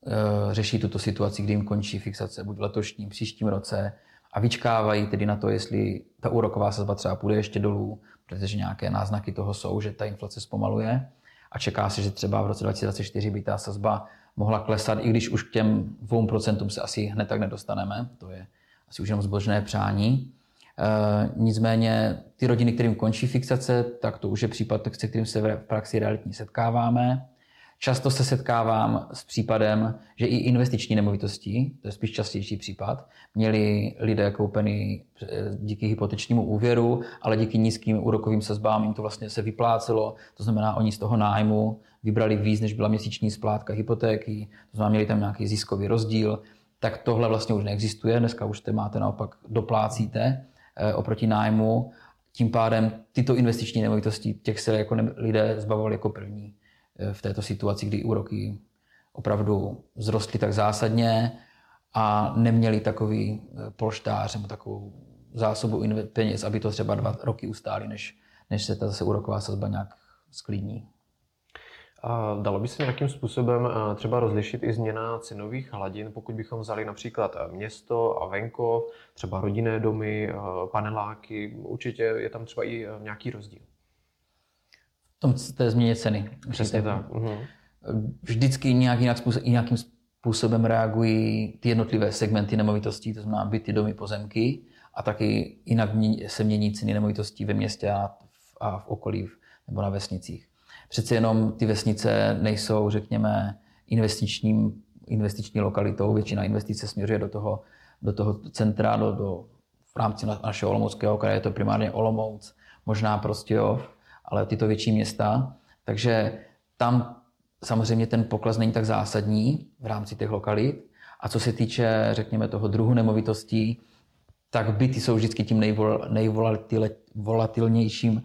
e, 0.06 0.54
řeší 0.54 0.80
tuto 0.80 1.00
situaci, 1.00 1.42
kdy 1.42 1.54
jim 1.54 1.66
končí 1.66 2.00
fixace 2.00 2.44
buď 2.44 2.58
v 2.58 2.62
letošním, 2.62 3.10
příštím 3.10 3.48
roce 3.48 3.94
a 4.34 4.40
vyčkávají 4.40 5.08
tedy 5.08 5.26
na 5.26 5.36
to, 5.36 5.50
jestli 5.50 6.02
ta 6.20 6.30
úroková 6.30 6.72
sazba 6.72 6.96
třeba 6.96 7.16
půjde 7.16 7.36
ještě 7.36 7.60
dolů, 7.60 8.02
protože 8.26 8.58
nějaké 8.58 8.90
náznaky 8.90 9.32
toho 9.32 9.54
jsou, 9.54 9.82
že 9.82 9.92
ta 9.92 10.06
inflace 10.06 10.42
zpomaluje. 10.42 11.10
A 11.52 11.60
čeká 11.60 11.90
se, 11.90 12.02
že 12.02 12.12
třeba 12.12 12.42
v 12.42 12.48
roce 12.48 12.64
2024 12.64 13.30
by 13.30 13.42
ta 13.42 13.58
sazba 13.58 14.06
mohla 14.36 14.60
klesat, 14.60 15.00
i 15.02 15.10
když 15.10 15.30
už 15.30 15.44
k 15.44 15.52
těm 15.52 15.96
2% 16.06 16.68
se 16.68 16.82
asi 16.82 17.06
hned 17.06 17.28
tak 17.28 17.40
nedostaneme, 17.40 18.10
to 18.18 18.30
je 18.30 18.48
asi 18.90 19.02
už 19.02 19.10
jenom 19.10 19.22
zbožné 19.22 19.62
přání. 19.62 20.32
Eh, 20.80 21.30
nicméně 21.36 22.24
ty 22.36 22.48
rodiny, 22.48 22.72
kterým 22.72 22.96
končí 22.96 23.28
fixace, 23.28 23.84
tak 23.84 24.18
to 24.18 24.30
už 24.30 24.42
je 24.42 24.48
případ, 24.48 24.82
se 24.92 25.08
kterým 25.08 25.26
se 25.26 25.42
v 25.42 25.58
praxi 25.58 26.00
realitně 26.00 26.34
setkáváme. 26.34 27.26
Často 27.80 28.12
se 28.12 28.24
setkávám 28.24 29.08
s 29.14 29.24
případem, 29.24 30.00
že 30.16 30.26
i 30.26 30.36
investiční 30.36 30.96
nemovitosti, 30.96 31.72
to 31.82 31.88
je 31.88 31.92
spíš 31.92 32.12
častější 32.12 32.58
případ, 32.58 33.08
měli 33.36 33.96
lidé 34.00 34.32
koupený 34.32 35.04
eh, 35.22 35.28
díky 35.60 35.88
hypotečnímu 35.88 36.44
úvěru, 36.44 37.02
ale 37.22 37.38
díky 37.38 37.58
nízkým 37.58 38.04
úrokovým 38.04 38.42
sazbám 38.42 38.84
jim 38.84 38.94
to 38.94 39.02
vlastně 39.02 39.30
se 39.30 39.42
vyplácelo. 39.42 40.16
To 40.38 40.44
znamená, 40.44 40.76
oni 40.76 40.92
z 40.92 40.98
toho 40.98 41.18
nájmu 41.18 41.80
vybrali 42.04 42.36
víc, 42.36 42.62
než 42.62 42.74
byla 42.74 42.88
měsíční 42.88 43.32
splátka 43.32 43.74
hypotéky, 43.74 44.48
to 44.72 44.76
znamená, 44.78 44.90
měli 44.90 45.06
tam 45.06 45.20
nějaký 45.20 45.48
ziskový 45.48 45.88
rozdíl. 45.88 46.42
Tak 46.80 46.98
tohle 46.98 47.28
vlastně 47.28 47.56
už 47.56 47.64
neexistuje, 47.64 48.20
dneska 48.20 48.46
už 48.46 48.60
te 48.60 48.72
máte 48.72 49.00
naopak 49.00 49.36
doplácíte 49.48 50.46
oproti 50.96 51.28
nájmu. 51.28 51.92
Tím 52.32 52.52
pádem 52.52 52.92
tyto 53.12 53.36
investiční 53.36 53.82
nemovitosti, 53.82 54.34
těch 54.34 54.60
se 54.60 54.78
jako 54.78 54.96
lidé 55.16 55.56
zbavovali 55.58 55.96
jako 55.96 56.10
první 56.10 56.56
eh, 57.00 57.14
v 57.14 57.22
této 57.22 57.42
situaci, 57.42 57.86
kdy 57.86 58.04
úroky 58.04 58.60
opravdu 59.14 59.84
vzrostly 59.98 60.40
tak 60.40 60.54
zásadně 60.54 61.32
a 61.94 62.34
neměli 62.38 62.80
takový 62.80 63.42
eh, 63.42 63.72
polštář 63.72 64.36
nebo 64.36 64.48
takovou 64.48 64.94
zásobu 65.34 65.84
peněz, 66.14 66.44
aby 66.44 66.60
to 66.60 66.72
třeba 66.72 66.96
dva 66.96 67.18
roky 67.24 67.48
ustáli, 67.48 67.88
než, 67.88 68.18
než 68.50 68.66
se 68.66 68.76
ta 68.76 68.88
zase 68.88 69.04
úroková 69.04 69.42
sazba 69.42 69.68
nějak 69.68 69.88
sklidní. 70.32 70.88
A 72.08 72.38
dalo 72.42 72.60
by 72.60 72.68
se 72.68 72.84
nějakým 72.84 73.10
způsobem 73.10 73.68
eh, 73.68 73.96
třeba 73.96 74.20
rozlišit 74.20 74.64
i 74.64 74.74
změna 74.74 75.20
cenových 75.20 75.74
hladin, 75.74 76.12
pokud 76.14 76.36
bychom 76.36 76.60
vzali 76.60 76.86
například 76.86 77.36
eh, 77.36 77.56
město 77.56 78.24
a 78.24 78.28
venkov, 78.28 78.84
třeba 79.14 79.42
rodinné 79.42 79.80
domy, 79.80 80.30
eh, 80.30 80.34
paneláky, 80.72 81.56
určitě 81.58 82.04
je 82.04 82.30
tam 82.30 82.46
třeba 82.46 82.66
i 82.66 82.88
nějaký 83.02 83.32
rozdíl. 83.32 83.62
V 85.18 85.20
tom 85.20 85.34
té 85.58 85.72
změně 85.72 85.96
ceny. 85.96 86.30
Přesně 86.50 86.82
tak. 86.82 87.10
Uh-huh. 87.10 87.38
Vždycky 88.24 88.74
nějak 88.74 89.00
jinak 89.00 89.18
způsob, 89.18 89.44
nějakým 89.44 89.78
způsobem 89.78 90.66
reagují 90.66 91.58
ty 91.60 91.70
jednotlivé 91.70 92.12
segmenty 92.12 92.58
nemovitostí, 92.58 93.14
to 93.14 93.22
znamená 93.22 93.46
byty, 93.46 93.74
domy, 93.74 93.94
pozemky 93.94 94.62
a 94.94 95.04
taky 95.04 95.58
jinak 95.66 95.90
se 96.28 96.44
mění 96.44 96.74
ceny 96.74 96.94
nemovitostí 96.94 97.46
ve 97.46 97.54
městě 97.54 97.92
a 97.92 98.08
v, 98.08 98.58
a 98.62 98.80
v 98.80 98.88
okolí 98.88 99.28
nebo 99.68 99.82
na 99.82 99.90
vesnicích. 99.90 100.48
Přece 100.90 101.16
jenom 101.16 101.52
ty 101.52 101.66
vesnice 101.66 102.38
nejsou, 102.42 102.90
řekněme, 102.90 103.58
investičním, 103.88 104.84
investiční 105.08 105.62
lokalitou. 105.62 106.14
Většina 106.14 106.44
investice 106.44 106.88
směřuje 106.88 107.20
do 107.20 107.30
toho, 107.30 107.62
do 108.02 108.14
toho 108.14 108.34
centra, 108.34 108.98
do, 108.98 109.12
do, 109.12 109.46
v 109.94 109.96
rámci 109.96 110.26
našeho 110.26 110.70
Olomouckého 110.70 111.18
kraje 111.18 111.36
je 111.36 111.42
to 111.42 111.52
primárně 111.52 111.92
Olomouc, 111.92 112.56
možná 112.86 113.18
Prostějov, 113.18 113.90
ale 114.26 114.46
tyto 114.46 114.68
větší 114.68 114.92
města. 114.92 115.56
Takže 115.84 116.40
tam 116.78 117.22
samozřejmě 117.64 118.08
ten 118.08 118.24
pokles 118.24 118.58
není 118.58 118.72
tak 118.72 118.86
zásadní 118.86 119.68
v 119.80 119.86
rámci 119.86 120.16
těch 120.16 120.30
lokalit. 120.30 120.86
A 121.20 121.30
co 121.30 121.40
se 121.40 121.54
týče, 121.54 122.10
řekněme, 122.12 122.48
toho 122.48 122.68
druhu 122.68 122.94
nemovitostí, 122.94 123.82
tak 124.50 124.78
byty 124.78 125.02
jsou 125.02 125.16
vždycky 125.16 125.44
tím 125.44 125.60
nejvol, 125.60 126.08
nejvolatilnějším 126.10 128.24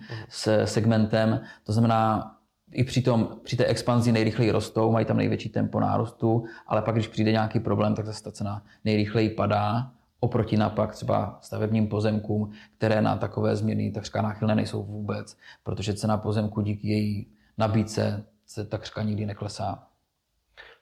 segmentem. 0.65 1.41
To 1.65 1.73
znamená, 1.73 2.37
i 2.73 2.85
při, 2.85 3.03
tom, 3.03 3.29
při 3.43 3.57
té 3.57 3.65
expanzi 3.65 4.13
nejrychleji 4.13 4.51
rostou, 4.51 4.93
mají 4.93 5.07
tam 5.07 5.17
největší 5.17 5.49
tempo 5.49 5.81
nárůstu, 5.81 6.45
ale 6.67 6.83
pak, 6.83 6.95
když 6.95 7.09
přijde 7.09 7.33
nějaký 7.33 7.61
problém, 7.61 7.95
tak 7.95 8.07
zase 8.07 8.23
ta 8.23 8.33
cena 8.33 8.63
nejrychleji 8.85 9.31
padá, 9.31 9.91
oproti 10.21 10.57
napak 10.57 10.93
třeba 10.93 11.39
stavebním 11.43 11.87
pozemkům, 11.89 12.51
které 12.77 13.03
na 13.03 13.17
takové 13.17 13.57
změny 13.57 13.91
takřka 13.91 14.23
náchylné 14.23 14.55
nejsou 14.55 14.83
vůbec, 14.83 15.37
protože 15.63 15.95
cena 15.95 16.17
pozemku 16.17 16.61
díky 16.61 16.89
její 16.89 17.27
nabídce 17.59 18.25
se 18.47 18.65
takřka 18.65 19.03
nikdy 19.03 19.27
neklesá. 19.27 19.90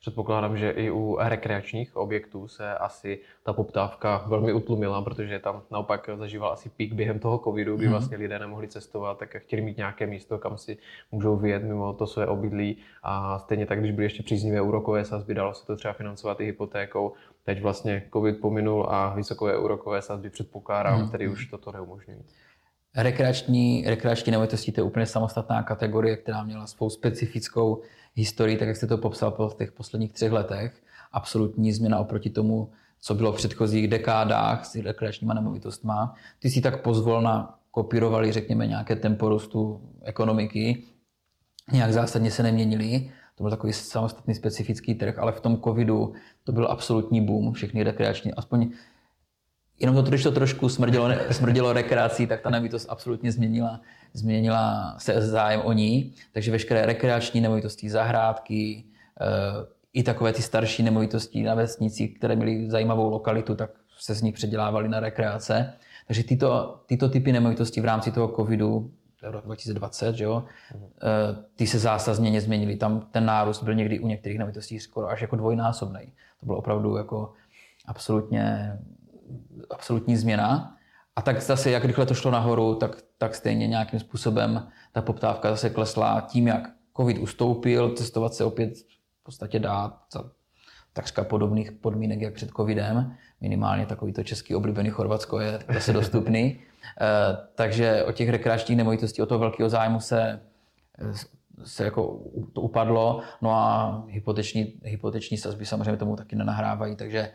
Předpokládám, 0.01 0.57
že 0.57 0.71
i 0.71 0.91
u 0.91 1.17
rekreačních 1.21 1.97
objektů 1.97 2.49
se 2.49 2.75
asi 2.75 3.21
ta 3.43 3.53
poptávka 3.53 4.25
velmi 4.29 4.53
utlumila, 4.53 5.03
protože 5.03 5.39
tam 5.39 5.63
naopak 5.71 6.11
zažíval 6.15 6.53
asi 6.53 6.69
pík 6.69 6.93
během 6.93 7.19
toho 7.19 7.39
covidu, 7.39 7.77
kdy 7.77 7.87
mhm. 7.87 7.93
vlastně 7.93 8.17
lidé 8.17 8.39
nemohli 8.39 8.69
cestovat, 8.69 9.19
tak 9.19 9.37
chtěli 9.37 9.63
mít 9.63 9.77
nějaké 9.77 10.07
místo, 10.07 10.39
kam 10.39 10.59
si 10.59 10.79
můžou 11.13 11.37
vyjet 11.37 11.63
mimo 11.63 11.93
to 11.93 12.07
své 12.07 12.27
obydlí. 12.27 12.77
A 13.03 13.39
stejně 13.39 13.67
tak, 13.67 13.81
když 13.81 13.93
byly 13.93 14.05
ještě 14.05 14.23
příznivé 14.23 14.61
úrokové 14.61 15.05
sazby, 15.05 15.35
dalo 15.35 15.55
se 15.55 15.67
to 15.67 15.77
třeba 15.77 15.95
financovat 15.95 16.41
i 16.41 16.45
hypotékou. 16.45 17.13
Teď 17.45 17.63
vlastně 17.63 18.09
covid 18.13 18.41
pominul 18.41 18.87
a 18.89 19.15
vysoké 19.15 19.59
úrokové 19.59 20.03
sazby 20.03 20.31
předpokládám, 20.31 21.03
mm. 21.03 21.11
tedy 21.11 21.29
už 21.29 21.47
toto 21.47 21.73
neumožňují. 21.73 22.25
Rekreační, 22.99 23.85
rekreační 23.87 24.31
nemovitosti 24.31 24.73
to 24.73 24.81
je 24.81 24.85
úplně 24.85 25.07
samostatná 25.07 25.63
kategorie, 25.63 26.17
která 26.17 26.43
měla 26.43 26.67
svou 26.67 26.91
specifickou 26.91 27.83
historii, 28.15 28.57
tak 28.57 28.69
jak 28.69 28.77
jste 28.77 28.87
to 28.87 28.99
popsal 28.99 29.31
po 29.31 29.51
těch 29.59 29.73
posledních 29.73 30.13
třech 30.13 30.33
letech. 30.33 30.83
Absolutní 31.13 31.73
změna 31.73 31.99
oproti 31.99 32.31
tomu, 32.31 32.71
co 33.01 33.15
bylo 33.15 33.33
v 33.33 33.37
předchozích 33.37 33.89
dekádách 33.89 34.67
s 34.67 34.75
rekreačníma 34.75 35.35
nemovitostma. 35.35 36.15
Ty 36.39 36.51
si 36.51 36.61
tak 36.61 36.83
pozvolna 36.83 37.59
kopírovali, 37.71 38.33
řekněme, 38.33 38.67
nějaké 38.67 38.97
tempo 38.97 39.29
růstu 39.29 39.81
ekonomiky, 40.03 40.83
nějak 41.73 41.93
zásadně 41.93 42.31
se 42.31 42.43
neměnili. 42.43 43.11
To 43.35 43.45
byl 43.45 43.51
takový 43.51 43.73
samostatný 43.73 44.35
specifický 44.35 44.95
trh, 44.95 45.19
ale 45.19 45.33
v 45.33 45.41
tom 45.41 45.61
covidu 45.61 46.13
to 46.45 46.53
byl 46.53 46.67
absolutní 46.71 47.21
boom, 47.21 47.53
všechny 47.53 47.83
rekreační, 47.83 48.35
aspoň 48.35 48.71
jenom 49.81 49.97
to, 49.97 50.03
když 50.03 50.23
to 50.23 50.33
trošku 50.33 50.69
smrdilo, 50.69 51.09
smrdilo 51.31 51.73
rekreací, 51.73 52.27
tak 52.27 52.41
ta 52.41 52.51
nemovitost 52.51 52.87
absolutně 52.89 53.33
změnila, 53.33 53.81
změnila 54.13 54.95
se 54.99 55.23
zájem 55.23 55.61
o 55.65 55.73
ní. 55.73 56.13
Takže 56.33 56.51
veškeré 56.51 56.87
rekreační 56.87 57.41
nemovitosti, 57.41 57.91
zahrádky, 57.91 58.85
eh, 59.21 59.25
i 59.93 60.03
takové 60.03 60.33
ty 60.33 60.43
starší 60.43 60.83
nemovitosti 60.83 61.43
na 61.43 61.55
vesnici, 61.55 62.09
které 62.09 62.37
měly 62.37 62.71
zajímavou 62.71 63.11
lokalitu, 63.11 63.55
tak 63.55 63.71
se 63.99 64.15
z 64.15 64.23
nich 64.23 64.35
předělávaly 64.35 64.89
na 64.89 65.01
rekreace. 65.01 65.73
Takže 66.07 66.25
tyto, 66.25 66.81
tyto 66.87 67.09
typy 67.09 67.33
nemovitostí 67.33 67.81
v 67.81 67.85
rámci 67.85 68.13
toho 68.13 68.29
covidu, 68.29 68.91
rok 69.23 69.45
2020, 69.45 70.17
že 70.17 70.25
jo, 70.25 70.45
mhm. 70.75 70.91
ty 71.57 71.67
se 71.67 71.79
zásadně 71.79 72.31
nezměnily. 72.31 72.77
Tam 72.77 73.01
ten 73.11 73.25
nárůst 73.25 73.63
byl 73.63 73.75
někdy 73.75 74.01
u 74.01 74.07
některých 74.07 74.39
nemovitostí 74.39 74.81
skoro 74.81 75.09
až 75.09 75.23
jako 75.23 75.37
dvojnásobný. 75.37 76.13
To 76.41 76.47
bylo 76.47 76.59
opravdu 76.59 76.97
jako 76.97 77.33
absolutně 77.87 78.73
absolutní 79.71 80.17
změna. 80.17 80.77
A 81.17 81.23
tak 81.23 81.43
zase, 81.43 81.71
jak 81.71 81.85
rychle 81.85 82.07
to 82.07 82.15
šlo 82.15 82.31
nahoru, 82.31 82.75
tak, 82.75 83.03
tak 83.19 83.35
stejně 83.35 83.67
nějakým 83.67 84.01
způsobem 84.01 84.69
ta 84.93 85.03
poptávka 85.03 85.51
zase 85.51 85.71
klesla 85.71 86.21
tím, 86.21 86.47
jak 86.47 86.71
covid 86.97 87.19
ustoupil, 87.19 87.95
cestovat 87.95 88.35
se 88.35 88.45
opět 88.45 88.79
v 89.21 89.23
podstatě 89.23 89.59
dá 89.59 89.99
za 90.13 90.25
takřka 90.93 91.25
podobných 91.25 91.73
podmínek, 91.73 92.21
jak 92.21 92.35
před 92.35 92.51
covidem. 92.51 93.17
Minimálně 93.41 93.87
takový 93.87 94.13
to 94.13 94.23
český 94.23 94.55
oblíbený 94.55 94.91
Chorvatsko 94.91 95.41
je 95.41 95.59
zase 95.75 95.93
dostupný. 95.93 96.61
Eh, 97.01 97.37
takže 97.55 98.05
o 98.05 98.13
těch 98.13 98.29
rekreačních 98.29 98.79
nemovitostí, 98.79 99.23
o 99.23 99.27
toho 99.27 99.39
velkého 99.39 99.69
zájmu 99.69 100.01
se, 100.01 100.41
se 101.65 101.85
jako 101.85 102.21
to 102.53 102.61
upadlo. 102.61 103.23
No 103.43 103.51
a 103.51 104.05
hypoteční, 104.09 104.73
hypoteční 104.83 105.37
sazby 105.37 105.67
samozřejmě 105.67 105.97
tomu 105.97 106.17
taky 106.17 106.37
nenahrávají, 106.37 106.97
takže 106.97 107.31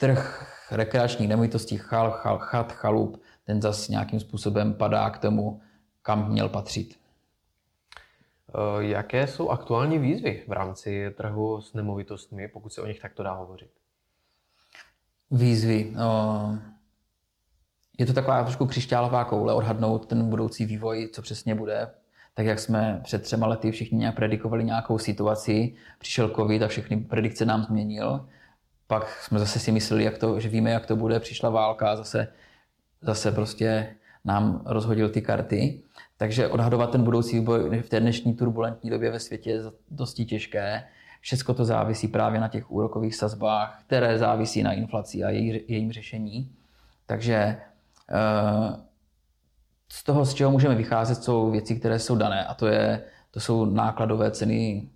trh 0.00 0.46
rekreačních 0.70 1.28
nemovitostí, 1.28 1.76
chal, 1.76 2.10
chal, 2.10 2.38
chat, 2.38 2.72
chalup, 2.72 3.22
ten 3.44 3.62
zase 3.62 3.92
nějakým 3.92 4.20
způsobem 4.20 4.74
padá 4.74 5.10
k 5.10 5.18
tomu, 5.18 5.60
kam 6.02 6.30
měl 6.30 6.48
patřit. 6.48 7.00
Jaké 8.78 9.26
jsou 9.26 9.48
aktuální 9.48 9.98
výzvy 9.98 10.44
v 10.48 10.52
rámci 10.52 11.10
trhu 11.16 11.60
s 11.60 11.74
nemovitostmi, 11.74 12.48
pokud 12.48 12.72
se 12.72 12.82
o 12.82 12.86
nich 12.86 13.00
takto 13.00 13.22
dá 13.22 13.32
hovořit? 13.32 13.70
Výzvy. 15.30 15.92
No, 15.94 16.58
je 17.98 18.06
to 18.06 18.12
taková 18.12 18.42
trošku 18.42 18.66
křišťálová 18.66 19.24
koule 19.24 19.54
odhadnout 19.54 20.06
ten 20.06 20.30
budoucí 20.30 20.66
vývoj, 20.66 21.08
co 21.12 21.22
přesně 21.22 21.54
bude. 21.54 21.90
Tak 22.34 22.46
jak 22.46 22.58
jsme 22.58 23.00
před 23.04 23.22
třema 23.22 23.46
lety 23.46 23.70
všichni 23.70 23.98
nějak 23.98 24.16
predikovali 24.16 24.64
nějakou 24.64 24.98
situaci, 24.98 25.74
přišel 25.98 26.28
covid 26.28 26.62
a 26.62 26.68
všechny 26.68 26.96
predikce 26.96 27.44
nám 27.44 27.64
změnil. 27.64 28.28
Pak 28.90 29.22
jsme 29.22 29.38
zase 29.38 29.58
si 29.58 29.72
mysleli, 29.72 30.04
jak 30.04 30.18
to, 30.18 30.40
že 30.40 30.48
víme, 30.48 30.70
jak 30.70 30.86
to 30.86 30.96
bude, 30.96 31.20
přišla 31.20 31.50
válka 31.50 31.90
a 31.90 31.96
zase, 31.96 32.28
zase 33.00 33.32
prostě 33.32 33.96
nám 34.24 34.62
rozhodil 34.66 35.08
ty 35.08 35.22
karty. 35.22 35.82
Takže 36.16 36.48
odhadovat 36.48 36.90
ten 36.90 37.02
budoucí 37.02 37.38
vývoj 37.38 37.82
v 37.82 37.88
té 37.88 38.00
dnešní 38.00 38.34
turbulentní 38.34 38.90
době 38.90 39.10
ve 39.10 39.18
světě 39.18 39.50
je 39.50 39.60
dosti 39.90 40.24
těžké. 40.24 40.84
Všechno 41.20 41.54
to 41.54 41.64
závisí 41.64 42.08
právě 42.08 42.40
na 42.40 42.48
těch 42.48 42.70
úrokových 42.70 43.16
sazbách, 43.16 43.82
které 43.86 44.18
závisí 44.18 44.62
na 44.62 44.72
inflaci 44.72 45.24
a 45.24 45.30
její, 45.30 45.60
jejím 45.68 45.92
řešení. 45.92 46.52
Takže 47.06 47.34
eh, 47.34 48.76
z 49.88 50.04
toho, 50.04 50.24
z 50.24 50.34
čeho 50.34 50.50
můžeme 50.50 50.74
vycházet, 50.74 51.24
jsou 51.24 51.50
věci, 51.50 51.76
které 51.76 51.98
jsou 51.98 52.16
dané 52.16 52.44
a 52.44 52.54
to, 52.54 52.66
je, 52.66 53.04
to 53.30 53.40
jsou 53.40 53.64
nákladové 53.64 54.30
ceny 54.30 54.88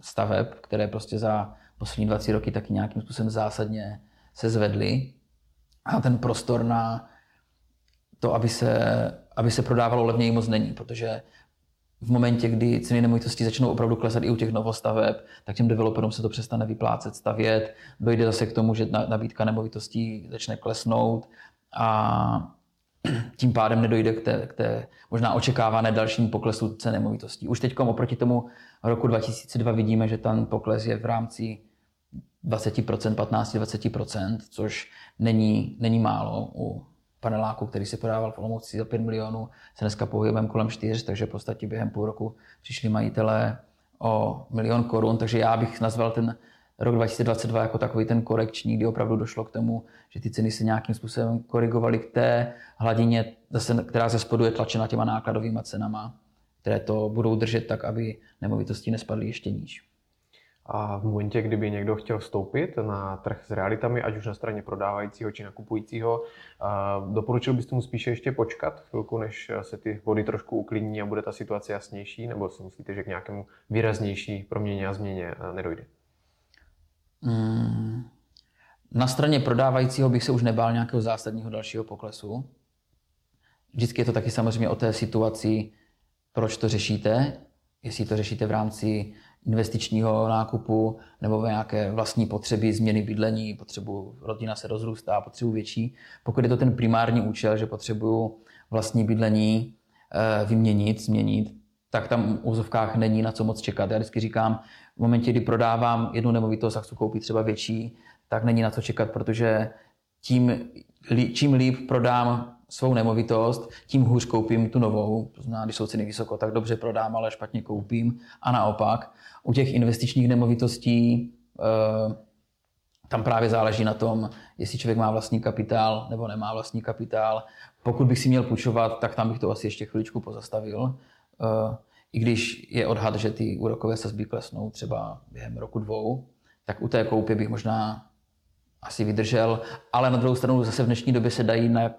staveb, 0.00 0.46
které 0.60 0.88
prostě 0.88 1.18
za 1.18 1.54
poslední 1.80 2.06
20 2.06 2.32
roky 2.32 2.50
taky 2.50 2.72
nějakým 2.72 3.02
způsobem 3.02 3.30
zásadně 3.30 4.00
se 4.34 4.50
zvedly. 4.50 5.12
A 5.84 6.00
ten 6.00 6.18
prostor 6.18 6.62
na 6.62 7.08
to, 8.18 8.34
aby 8.34 8.48
se, 8.48 8.78
aby 9.36 9.50
se 9.50 9.62
prodávalo 9.62 10.04
levněji 10.04 10.32
moc 10.32 10.48
není, 10.48 10.72
protože 10.72 11.22
v 12.00 12.10
momentě, 12.10 12.48
kdy 12.48 12.80
ceny 12.80 13.00
nemovitostí 13.00 13.44
začnou 13.44 13.68
opravdu 13.68 13.96
klesat 13.96 14.22
i 14.22 14.30
u 14.30 14.36
těch 14.36 14.52
novostaveb, 14.52 15.16
tak 15.44 15.56
těm 15.56 15.68
developerům 15.68 16.12
se 16.12 16.22
to 16.22 16.28
přestane 16.28 16.66
vyplácet 16.66 17.16
stavět, 17.16 17.74
dojde 18.00 18.24
zase 18.24 18.46
k 18.46 18.52
tomu, 18.52 18.74
že 18.74 18.86
nabídka 19.08 19.44
nemovitostí 19.44 20.28
začne 20.30 20.56
klesnout 20.56 21.28
a 21.76 22.54
tím 23.36 23.52
pádem 23.52 23.82
nedojde 23.82 24.12
k 24.12 24.24
té, 24.24 24.46
k 24.46 24.52
té 24.52 24.86
možná 25.10 25.34
očekávané 25.34 25.92
dalším 25.92 26.28
poklesu 26.28 26.74
cen 26.76 26.92
nemovitostí. 26.92 27.48
Už 27.48 27.60
teď 27.60 27.78
oproti 27.78 28.16
tomu 28.16 28.46
roku 28.84 29.06
2002 29.06 29.72
vidíme, 29.72 30.08
že 30.08 30.18
ten 30.18 30.46
pokles 30.46 30.86
je 30.86 30.96
v 30.96 31.04
rámci 31.04 31.58
20%, 32.44 33.14
15-20%, 33.14 34.38
což 34.50 34.90
není, 35.18 35.76
není 35.80 35.98
málo 35.98 36.50
u 36.54 36.86
paneláku, 37.20 37.66
který 37.66 37.86
se 37.86 37.96
podával 37.96 38.32
v 38.32 38.38
Olomouci 38.38 38.78
za 38.78 38.84
5 38.84 39.00
milionů, 39.00 39.48
se 39.74 39.84
dneska 39.84 40.06
pohybujeme 40.06 40.48
kolem 40.48 40.70
4, 40.70 41.04
takže 41.04 41.26
v 41.26 41.30
podstatě 41.30 41.66
během 41.66 41.90
půl 41.90 42.06
roku 42.06 42.36
přišli 42.62 42.88
majitelé 42.88 43.58
o 43.98 44.46
milion 44.50 44.84
korun, 44.84 45.16
takže 45.16 45.38
já 45.38 45.56
bych 45.56 45.80
nazval 45.80 46.10
ten 46.10 46.36
rok 46.78 46.94
2022 46.94 47.62
jako 47.62 47.78
takový 47.78 48.04
ten 48.04 48.22
korekční, 48.22 48.76
kdy 48.76 48.86
opravdu 48.86 49.16
došlo 49.16 49.44
k 49.44 49.50
tomu, 49.50 49.84
že 50.10 50.20
ty 50.20 50.30
ceny 50.30 50.50
se 50.50 50.64
nějakým 50.64 50.94
způsobem 50.94 51.38
korigovaly 51.38 51.98
k 51.98 52.12
té 52.12 52.52
hladině, 52.76 53.32
která 53.86 54.08
ze 54.08 54.18
spodu 54.18 54.44
je 54.44 54.50
tlačena 54.50 54.86
těma 54.86 55.04
nákladovými 55.04 55.58
cenama, 55.62 56.16
které 56.60 56.80
to 56.80 57.08
budou 57.08 57.36
držet 57.36 57.66
tak, 57.66 57.84
aby 57.84 58.18
nemovitosti 58.40 58.90
nespadly 58.90 59.26
ještě 59.26 59.50
níž. 59.50 59.89
A 60.72 60.96
v 60.98 61.04
momentě, 61.04 61.42
kdyby 61.42 61.70
někdo 61.70 61.96
chtěl 61.96 62.18
vstoupit 62.18 62.76
na 62.76 63.16
trh 63.16 63.44
s 63.46 63.50
realitami, 63.50 64.02
ať 64.02 64.16
už 64.16 64.26
na 64.26 64.34
straně 64.34 64.62
prodávajícího 64.62 65.30
či 65.30 65.44
nakupujícího, 65.44 66.22
doporučil 67.12 67.54
byste 67.54 67.74
mu 67.74 67.82
spíše 67.82 68.10
ještě 68.10 68.32
počkat 68.32 68.80
chvilku, 68.80 69.18
než 69.18 69.50
se 69.62 69.78
ty 69.78 70.00
vody 70.04 70.24
trošku 70.24 70.56
uklidní 70.56 71.02
a 71.02 71.06
bude 71.06 71.22
ta 71.22 71.32
situace 71.32 71.72
jasnější, 71.72 72.26
nebo 72.26 72.48
si 72.48 72.62
myslíte, 72.62 72.94
že 72.94 73.02
k 73.02 73.06
nějakému 73.06 73.46
výraznější 73.70 74.42
proměně 74.42 74.86
a 74.86 74.92
změně 74.92 75.34
nedojde? 75.52 75.84
Hmm. 77.22 78.10
Na 78.92 79.06
straně 79.06 79.40
prodávajícího 79.40 80.08
bych 80.08 80.22
se 80.22 80.32
už 80.32 80.42
nebál 80.42 80.72
nějakého 80.72 81.00
zásadního 81.00 81.50
dalšího 81.50 81.84
poklesu. 81.84 82.50
Vždycky 83.72 84.00
je 84.00 84.04
to 84.04 84.12
taky 84.12 84.30
samozřejmě 84.30 84.68
o 84.68 84.76
té 84.76 84.92
situaci, 84.92 85.72
proč 86.32 86.56
to 86.56 86.68
řešíte. 86.68 87.32
Jestli 87.82 88.04
to 88.04 88.16
řešíte 88.16 88.46
v 88.46 88.50
rámci 88.50 89.14
investičního 89.46 90.28
nákupu 90.28 90.98
nebo 91.20 91.46
nějaké 91.46 91.92
vlastní 91.92 92.26
potřeby, 92.26 92.72
změny 92.72 93.02
bydlení, 93.02 93.54
potřebu, 93.54 94.14
rodina 94.20 94.54
se 94.54 94.68
rozrůstá, 94.68 95.20
potřebu 95.20 95.50
větší. 95.50 95.94
Pokud 96.24 96.44
je 96.44 96.48
to 96.48 96.56
ten 96.56 96.76
primární 96.76 97.20
účel, 97.20 97.56
že 97.56 97.66
potřebuju 97.66 98.36
vlastní 98.70 99.04
bydlení 99.04 99.74
eh, 100.12 100.44
vyměnit, 100.44 101.00
změnit, 101.00 101.54
tak 101.90 102.08
tam 102.08 102.36
v 102.36 102.40
úzovkách 102.42 102.96
není 102.96 103.22
na 103.22 103.32
co 103.32 103.44
moc 103.44 103.60
čekat. 103.60 103.90
Já 103.90 103.98
vždycky 103.98 104.20
říkám, 104.20 104.60
v 104.96 105.00
momentě, 105.00 105.30
kdy 105.30 105.40
prodávám 105.40 106.10
jednu 106.14 106.30
nemovitost 106.30 106.76
a 106.76 106.80
chci 106.80 106.94
koupit 106.94 107.20
třeba 107.20 107.42
větší, 107.42 107.96
tak 108.28 108.44
není 108.44 108.62
na 108.62 108.70
co 108.70 108.82
čekat, 108.82 109.10
protože 109.10 109.70
tím, 110.22 110.68
čím 111.32 111.52
líp 111.54 111.88
prodám 111.88 112.56
svou 112.70 112.94
nemovitost, 112.94 113.70
tím 113.86 114.02
hůř 114.02 114.24
koupím 114.24 114.70
tu 114.70 114.78
novou. 114.78 115.30
To 115.34 115.42
znamená, 115.42 115.64
když 115.64 115.76
jsou 115.76 115.86
ceny 115.86 116.04
vysoko, 116.04 116.36
tak 116.36 116.52
dobře 116.52 116.76
prodám, 116.76 117.16
ale 117.16 117.30
špatně 117.30 117.62
koupím. 117.62 118.18
A 118.42 118.52
naopak, 118.52 119.12
u 119.42 119.52
těch 119.52 119.74
investičních 119.74 120.28
nemovitostí 120.28 121.32
eh, 121.60 122.14
tam 123.08 123.22
právě 123.22 123.48
záleží 123.48 123.84
na 123.84 123.94
tom, 123.94 124.30
jestli 124.58 124.78
člověk 124.78 124.98
má 124.98 125.10
vlastní 125.10 125.40
kapitál 125.40 126.06
nebo 126.10 126.28
nemá 126.28 126.52
vlastní 126.52 126.82
kapitál. 126.82 127.42
Pokud 127.82 128.06
bych 128.06 128.18
si 128.18 128.28
měl 128.28 128.42
půjčovat, 128.42 128.98
tak 128.98 129.14
tam 129.14 129.28
bych 129.28 129.38
to 129.38 129.50
asi 129.50 129.66
ještě 129.66 129.86
chviličku 129.86 130.20
pozastavil. 130.20 130.98
Eh, 131.40 131.76
I 132.12 132.18
když 132.18 132.66
je 132.70 132.86
odhad, 132.86 133.14
že 133.14 133.30
ty 133.30 133.56
úrokové 133.56 133.96
sazby 133.96 134.24
klesnou 134.24 134.70
třeba 134.70 135.22
během 135.32 135.56
roku 135.56 135.78
dvou, 135.78 136.26
tak 136.64 136.82
u 136.82 136.88
té 136.88 137.04
koupy 137.04 137.34
bych 137.34 137.48
možná 137.48 138.09
asi 138.82 139.04
vydržel, 139.04 139.60
ale 139.92 140.10
na 140.10 140.16
druhou 140.16 140.34
stranu 140.34 140.64
zase 140.64 140.82
v 140.82 140.86
dnešní 140.86 141.12
době 141.12 141.30
se 141.30 141.44
dají 141.44 141.74
eh, 141.76 141.92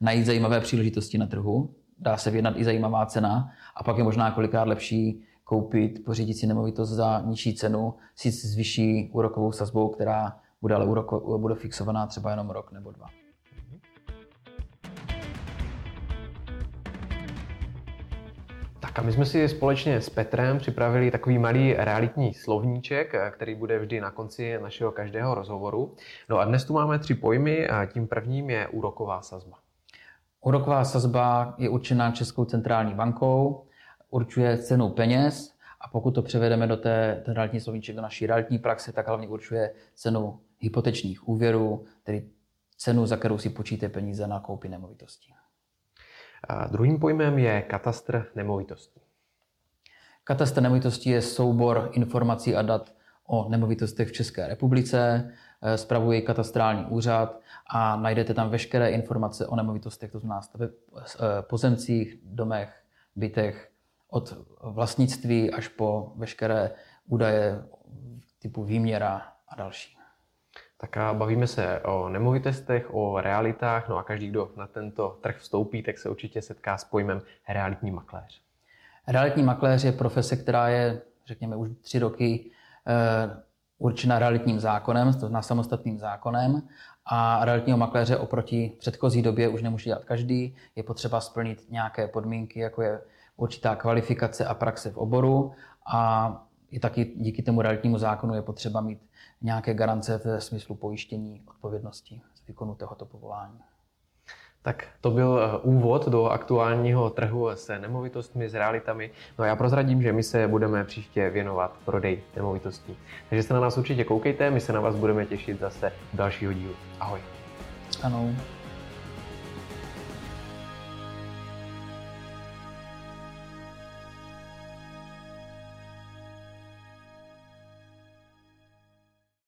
najít 0.00 0.26
zajímavé 0.26 0.60
příležitosti 0.60 1.18
na 1.18 1.26
trhu, 1.26 1.74
dá 1.98 2.16
se 2.16 2.30
vyjednat 2.30 2.54
i 2.56 2.64
zajímavá 2.64 3.06
cena 3.06 3.50
a 3.76 3.82
pak 3.82 3.98
je 3.98 4.04
možná 4.04 4.30
kolikrát 4.30 4.68
lepší 4.68 5.22
koupit, 5.44 6.04
pořídit 6.04 6.34
si 6.34 6.46
nemovitost 6.46 6.90
za 6.90 7.20
nižší 7.20 7.54
cenu, 7.54 7.94
sice 8.16 8.48
s 8.48 8.54
vyšší 8.54 9.10
úrokovou 9.12 9.52
sazbou, 9.52 9.88
která 9.88 10.36
bude 10.60 10.74
ale 10.74 10.86
úroko, 10.86 11.38
bude 11.38 11.54
fixovaná 11.54 12.06
třeba 12.06 12.30
jenom 12.30 12.50
rok 12.50 12.72
nebo 12.72 12.90
dva. 12.90 13.21
Tak 18.94 19.04
a 19.04 19.06
my 19.06 19.12
jsme 19.12 19.26
si 19.26 19.48
společně 19.48 20.00
s 20.00 20.10
Petrem 20.10 20.58
připravili 20.58 21.10
takový 21.10 21.38
malý 21.38 21.74
realitní 21.74 22.34
slovníček, 22.34 23.14
který 23.30 23.54
bude 23.54 23.78
vždy 23.78 24.00
na 24.00 24.10
konci 24.10 24.58
našeho 24.62 24.92
každého 24.92 25.34
rozhovoru. 25.34 25.94
No 26.28 26.38
a 26.38 26.44
dnes 26.44 26.64
tu 26.64 26.72
máme 26.72 26.98
tři 26.98 27.14
pojmy 27.14 27.68
a 27.68 27.86
tím 27.86 28.08
prvním 28.08 28.50
je 28.50 28.68
úroková 28.68 29.22
sazba. 29.22 29.58
Úroková 30.40 30.84
sazba 30.84 31.54
je 31.58 31.68
určená 31.68 32.10
Českou 32.10 32.44
centrální 32.44 32.94
bankou, 32.94 33.66
určuje 34.10 34.58
cenu 34.58 34.88
peněz 34.88 35.54
a 35.80 35.88
pokud 35.88 36.10
to 36.10 36.22
převedeme 36.22 36.66
do 36.66 36.76
té, 36.76 37.22
ten 37.24 37.34
realitní 37.34 37.60
slovníček 37.60 37.96
do 37.96 38.02
naší 38.02 38.26
realitní 38.26 38.58
praxe, 38.58 38.92
tak 38.92 39.08
hlavně 39.08 39.28
určuje 39.28 39.74
cenu 39.94 40.40
hypotečních 40.58 41.28
úvěrů, 41.28 41.84
tedy 42.02 42.26
cenu, 42.76 43.06
za 43.06 43.16
kterou 43.16 43.38
si 43.38 43.50
počíte 43.50 43.88
peníze 43.88 44.26
na 44.26 44.40
koupi 44.40 44.68
nemovitostí. 44.68 45.34
A 46.48 46.66
druhým 46.66 46.98
pojmem 46.98 47.38
je 47.38 47.62
katastr 47.62 48.26
nemovitostí. 48.34 49.00
Katastr 50.24 50.62
nemovitostí 50.62 51.10
je 51.10 51.22
soubor 51.22 51.88
informací 51.92 52.56
a 52.56 52.62
dat 52.62 52.94
o 53.26 53.48
nemovitostech 53.48 54.08
v 54.08 54.12
České 54.12 54.46
republice, 54.46 55.30
eh, 55.62 55.78
spravuje 55.78 56.20
katastrální 56.20 56.84
úřad 56.84 57.40
a 57.70 57.96
najdete 57.96 58.34
tam 58.34 58.50
veškeré 58.50 58.90
informace 58.90 59.46
o 59.46 59.56
nemovitostech, 59.56 60.12
to 60.12 60.18
znamená 60.18 60.42
staveb, 60.42 60.70
eh, 60.96 61.42
pozemcích, 61.42 62.18
domech, 62.24 62.82
bytech, 63.16 63.68
od 64.08 64.36
vlastnictví 64.60 65.50
až 65.50 65.68
po 65.68 66.12
veškeré 66.16 66.70
údaje 67.06 67.64
typu 68.38 68.64
výměra 68.64 69.32
a 69.48 69.56
další. 69.56 70.01
Tak 70.82 70.96
a 70.96 71.14
bavíme 71.14 71.46
se 71.46 71.80
o 71.80 72.08
nemovitostech, 72.08 72.94
o 72.94 73.20
realitách, 73.20 73.88
no 73.88 73.96
a 73.96 74.02
každý, 74.02 74.28
kdo 74.28 74.50
na 74.56 74.66
tento 74.66 75.18
trh 75.20 75.36
vstoupí, 75.38 75.82
tak 75.82 75.98
se 75.98 76.08
určitě 76.08 76.42
setká 76.42 76.78
s 76.78 76.84
pojmem 76.84 77.22
realitní 77.48 77.90
makléř. 77.90 78.42
Realitní 79.08 79.42
makléř 79.42 79.84
je 79.84 79.92
profese, 79.92 80.36
která 80.36 80.68
je, 80.68 81.02
řekněme, 81.26 81.56
už 81.56 81.68
tři 81.80 81.98
roky 81.98 82.50
eh, 82.86 83.42
určena 83.78 84.18
realitním 84.18 84.60
zákonem, 84.60 85.12
to 85.12 85.18
znamená 85.18 85.42
samostatným 85.42 85.98
zákonem 85.98 86.62
a 87.06 87.44
realitního 87.44 87.78
makléře 87.78 88.16
oproti 88.16 88.72
předchozí 88.78 89.22
době 89.22 89.48
už 89.48 89.62
nemůže 89.62 89.84
dělat 89.84 90.04
každý. 90.04 90.56
Je 90.76 90.82
potřeba 90.82 91.20
splnit 91.20 91.66
nějaké 91.70 92.08
podmínky, 92.08 92.60
jako 92.60 92.82
je 92.82 93.00
určitá 93.36 93.76
kvalifikace 93.76 94.46
a 94.46 94.54
praxe 94.54 94.90
v 94.90 94.96
oboru 94.96 95.52
a 95.86 96.46
i 96.72 96.80
taky 96.80 97.12
díky 97.16 97.42
tomu 97.42 97.62
realitnímu 97.62 97.98
zákonu 97.98 98.34
je 98.34 98.42
potřeba 98.42 98.80
mít 98.80 98.98
nějaké 99.42 99.74
garance 99.74 100.20
ve 100.24 100.40
smyslu 100.40 100.74
pojištění 100.74 101.42
odpovědnosti 101.48 102.20
z 102.34 102.46
výkonu 102.46 102.74
tohoto 102.74 103.04
povolání. 103.04 103.58
Tak 104.62 104.86
to 105.00 105.10
byl 105.10 105.40
eh, 105.42 105.58
úvod 105.58 106.08
do 106.08 106.26
aktuálního 106.26 107.10
trhu 107.10 107.48
s 107.48 107.78
nemovitostmi, 107.78 108.48
s 108.48 108.54
realitami. 108.54 109.10
No 109.38 109.44
a 109.44 109.46
já 109.46 109.56
prozradím, 109.56 110.02
že 110.02 110.12
my 110.12 110.22
se 110.22 110.48
budeme 110.48 110.84
příště 110.84 111.30
věnovat 111.30 111.76
prodej 111.84 112.22
nemovitostí. 112.36 112.96
Takže 113.28 113.42
se 113.42 113.54
na 113.54 113.60
nás 113.60 113.78
určitě 113.78 114.04
koukejte, 114.04 114.50
my 114.50 114.60
se 114.60 114.72
na 114.72 114.80
vás 114.80 114.96
budeme 114.96 115.26
těšit 115.26 115.60
zase 115.60 115.92
dalšího 116.14 116.52
dílu. 116.52 116.74
Ahoj. 117.00 117.20
Ano. 118.02 118.34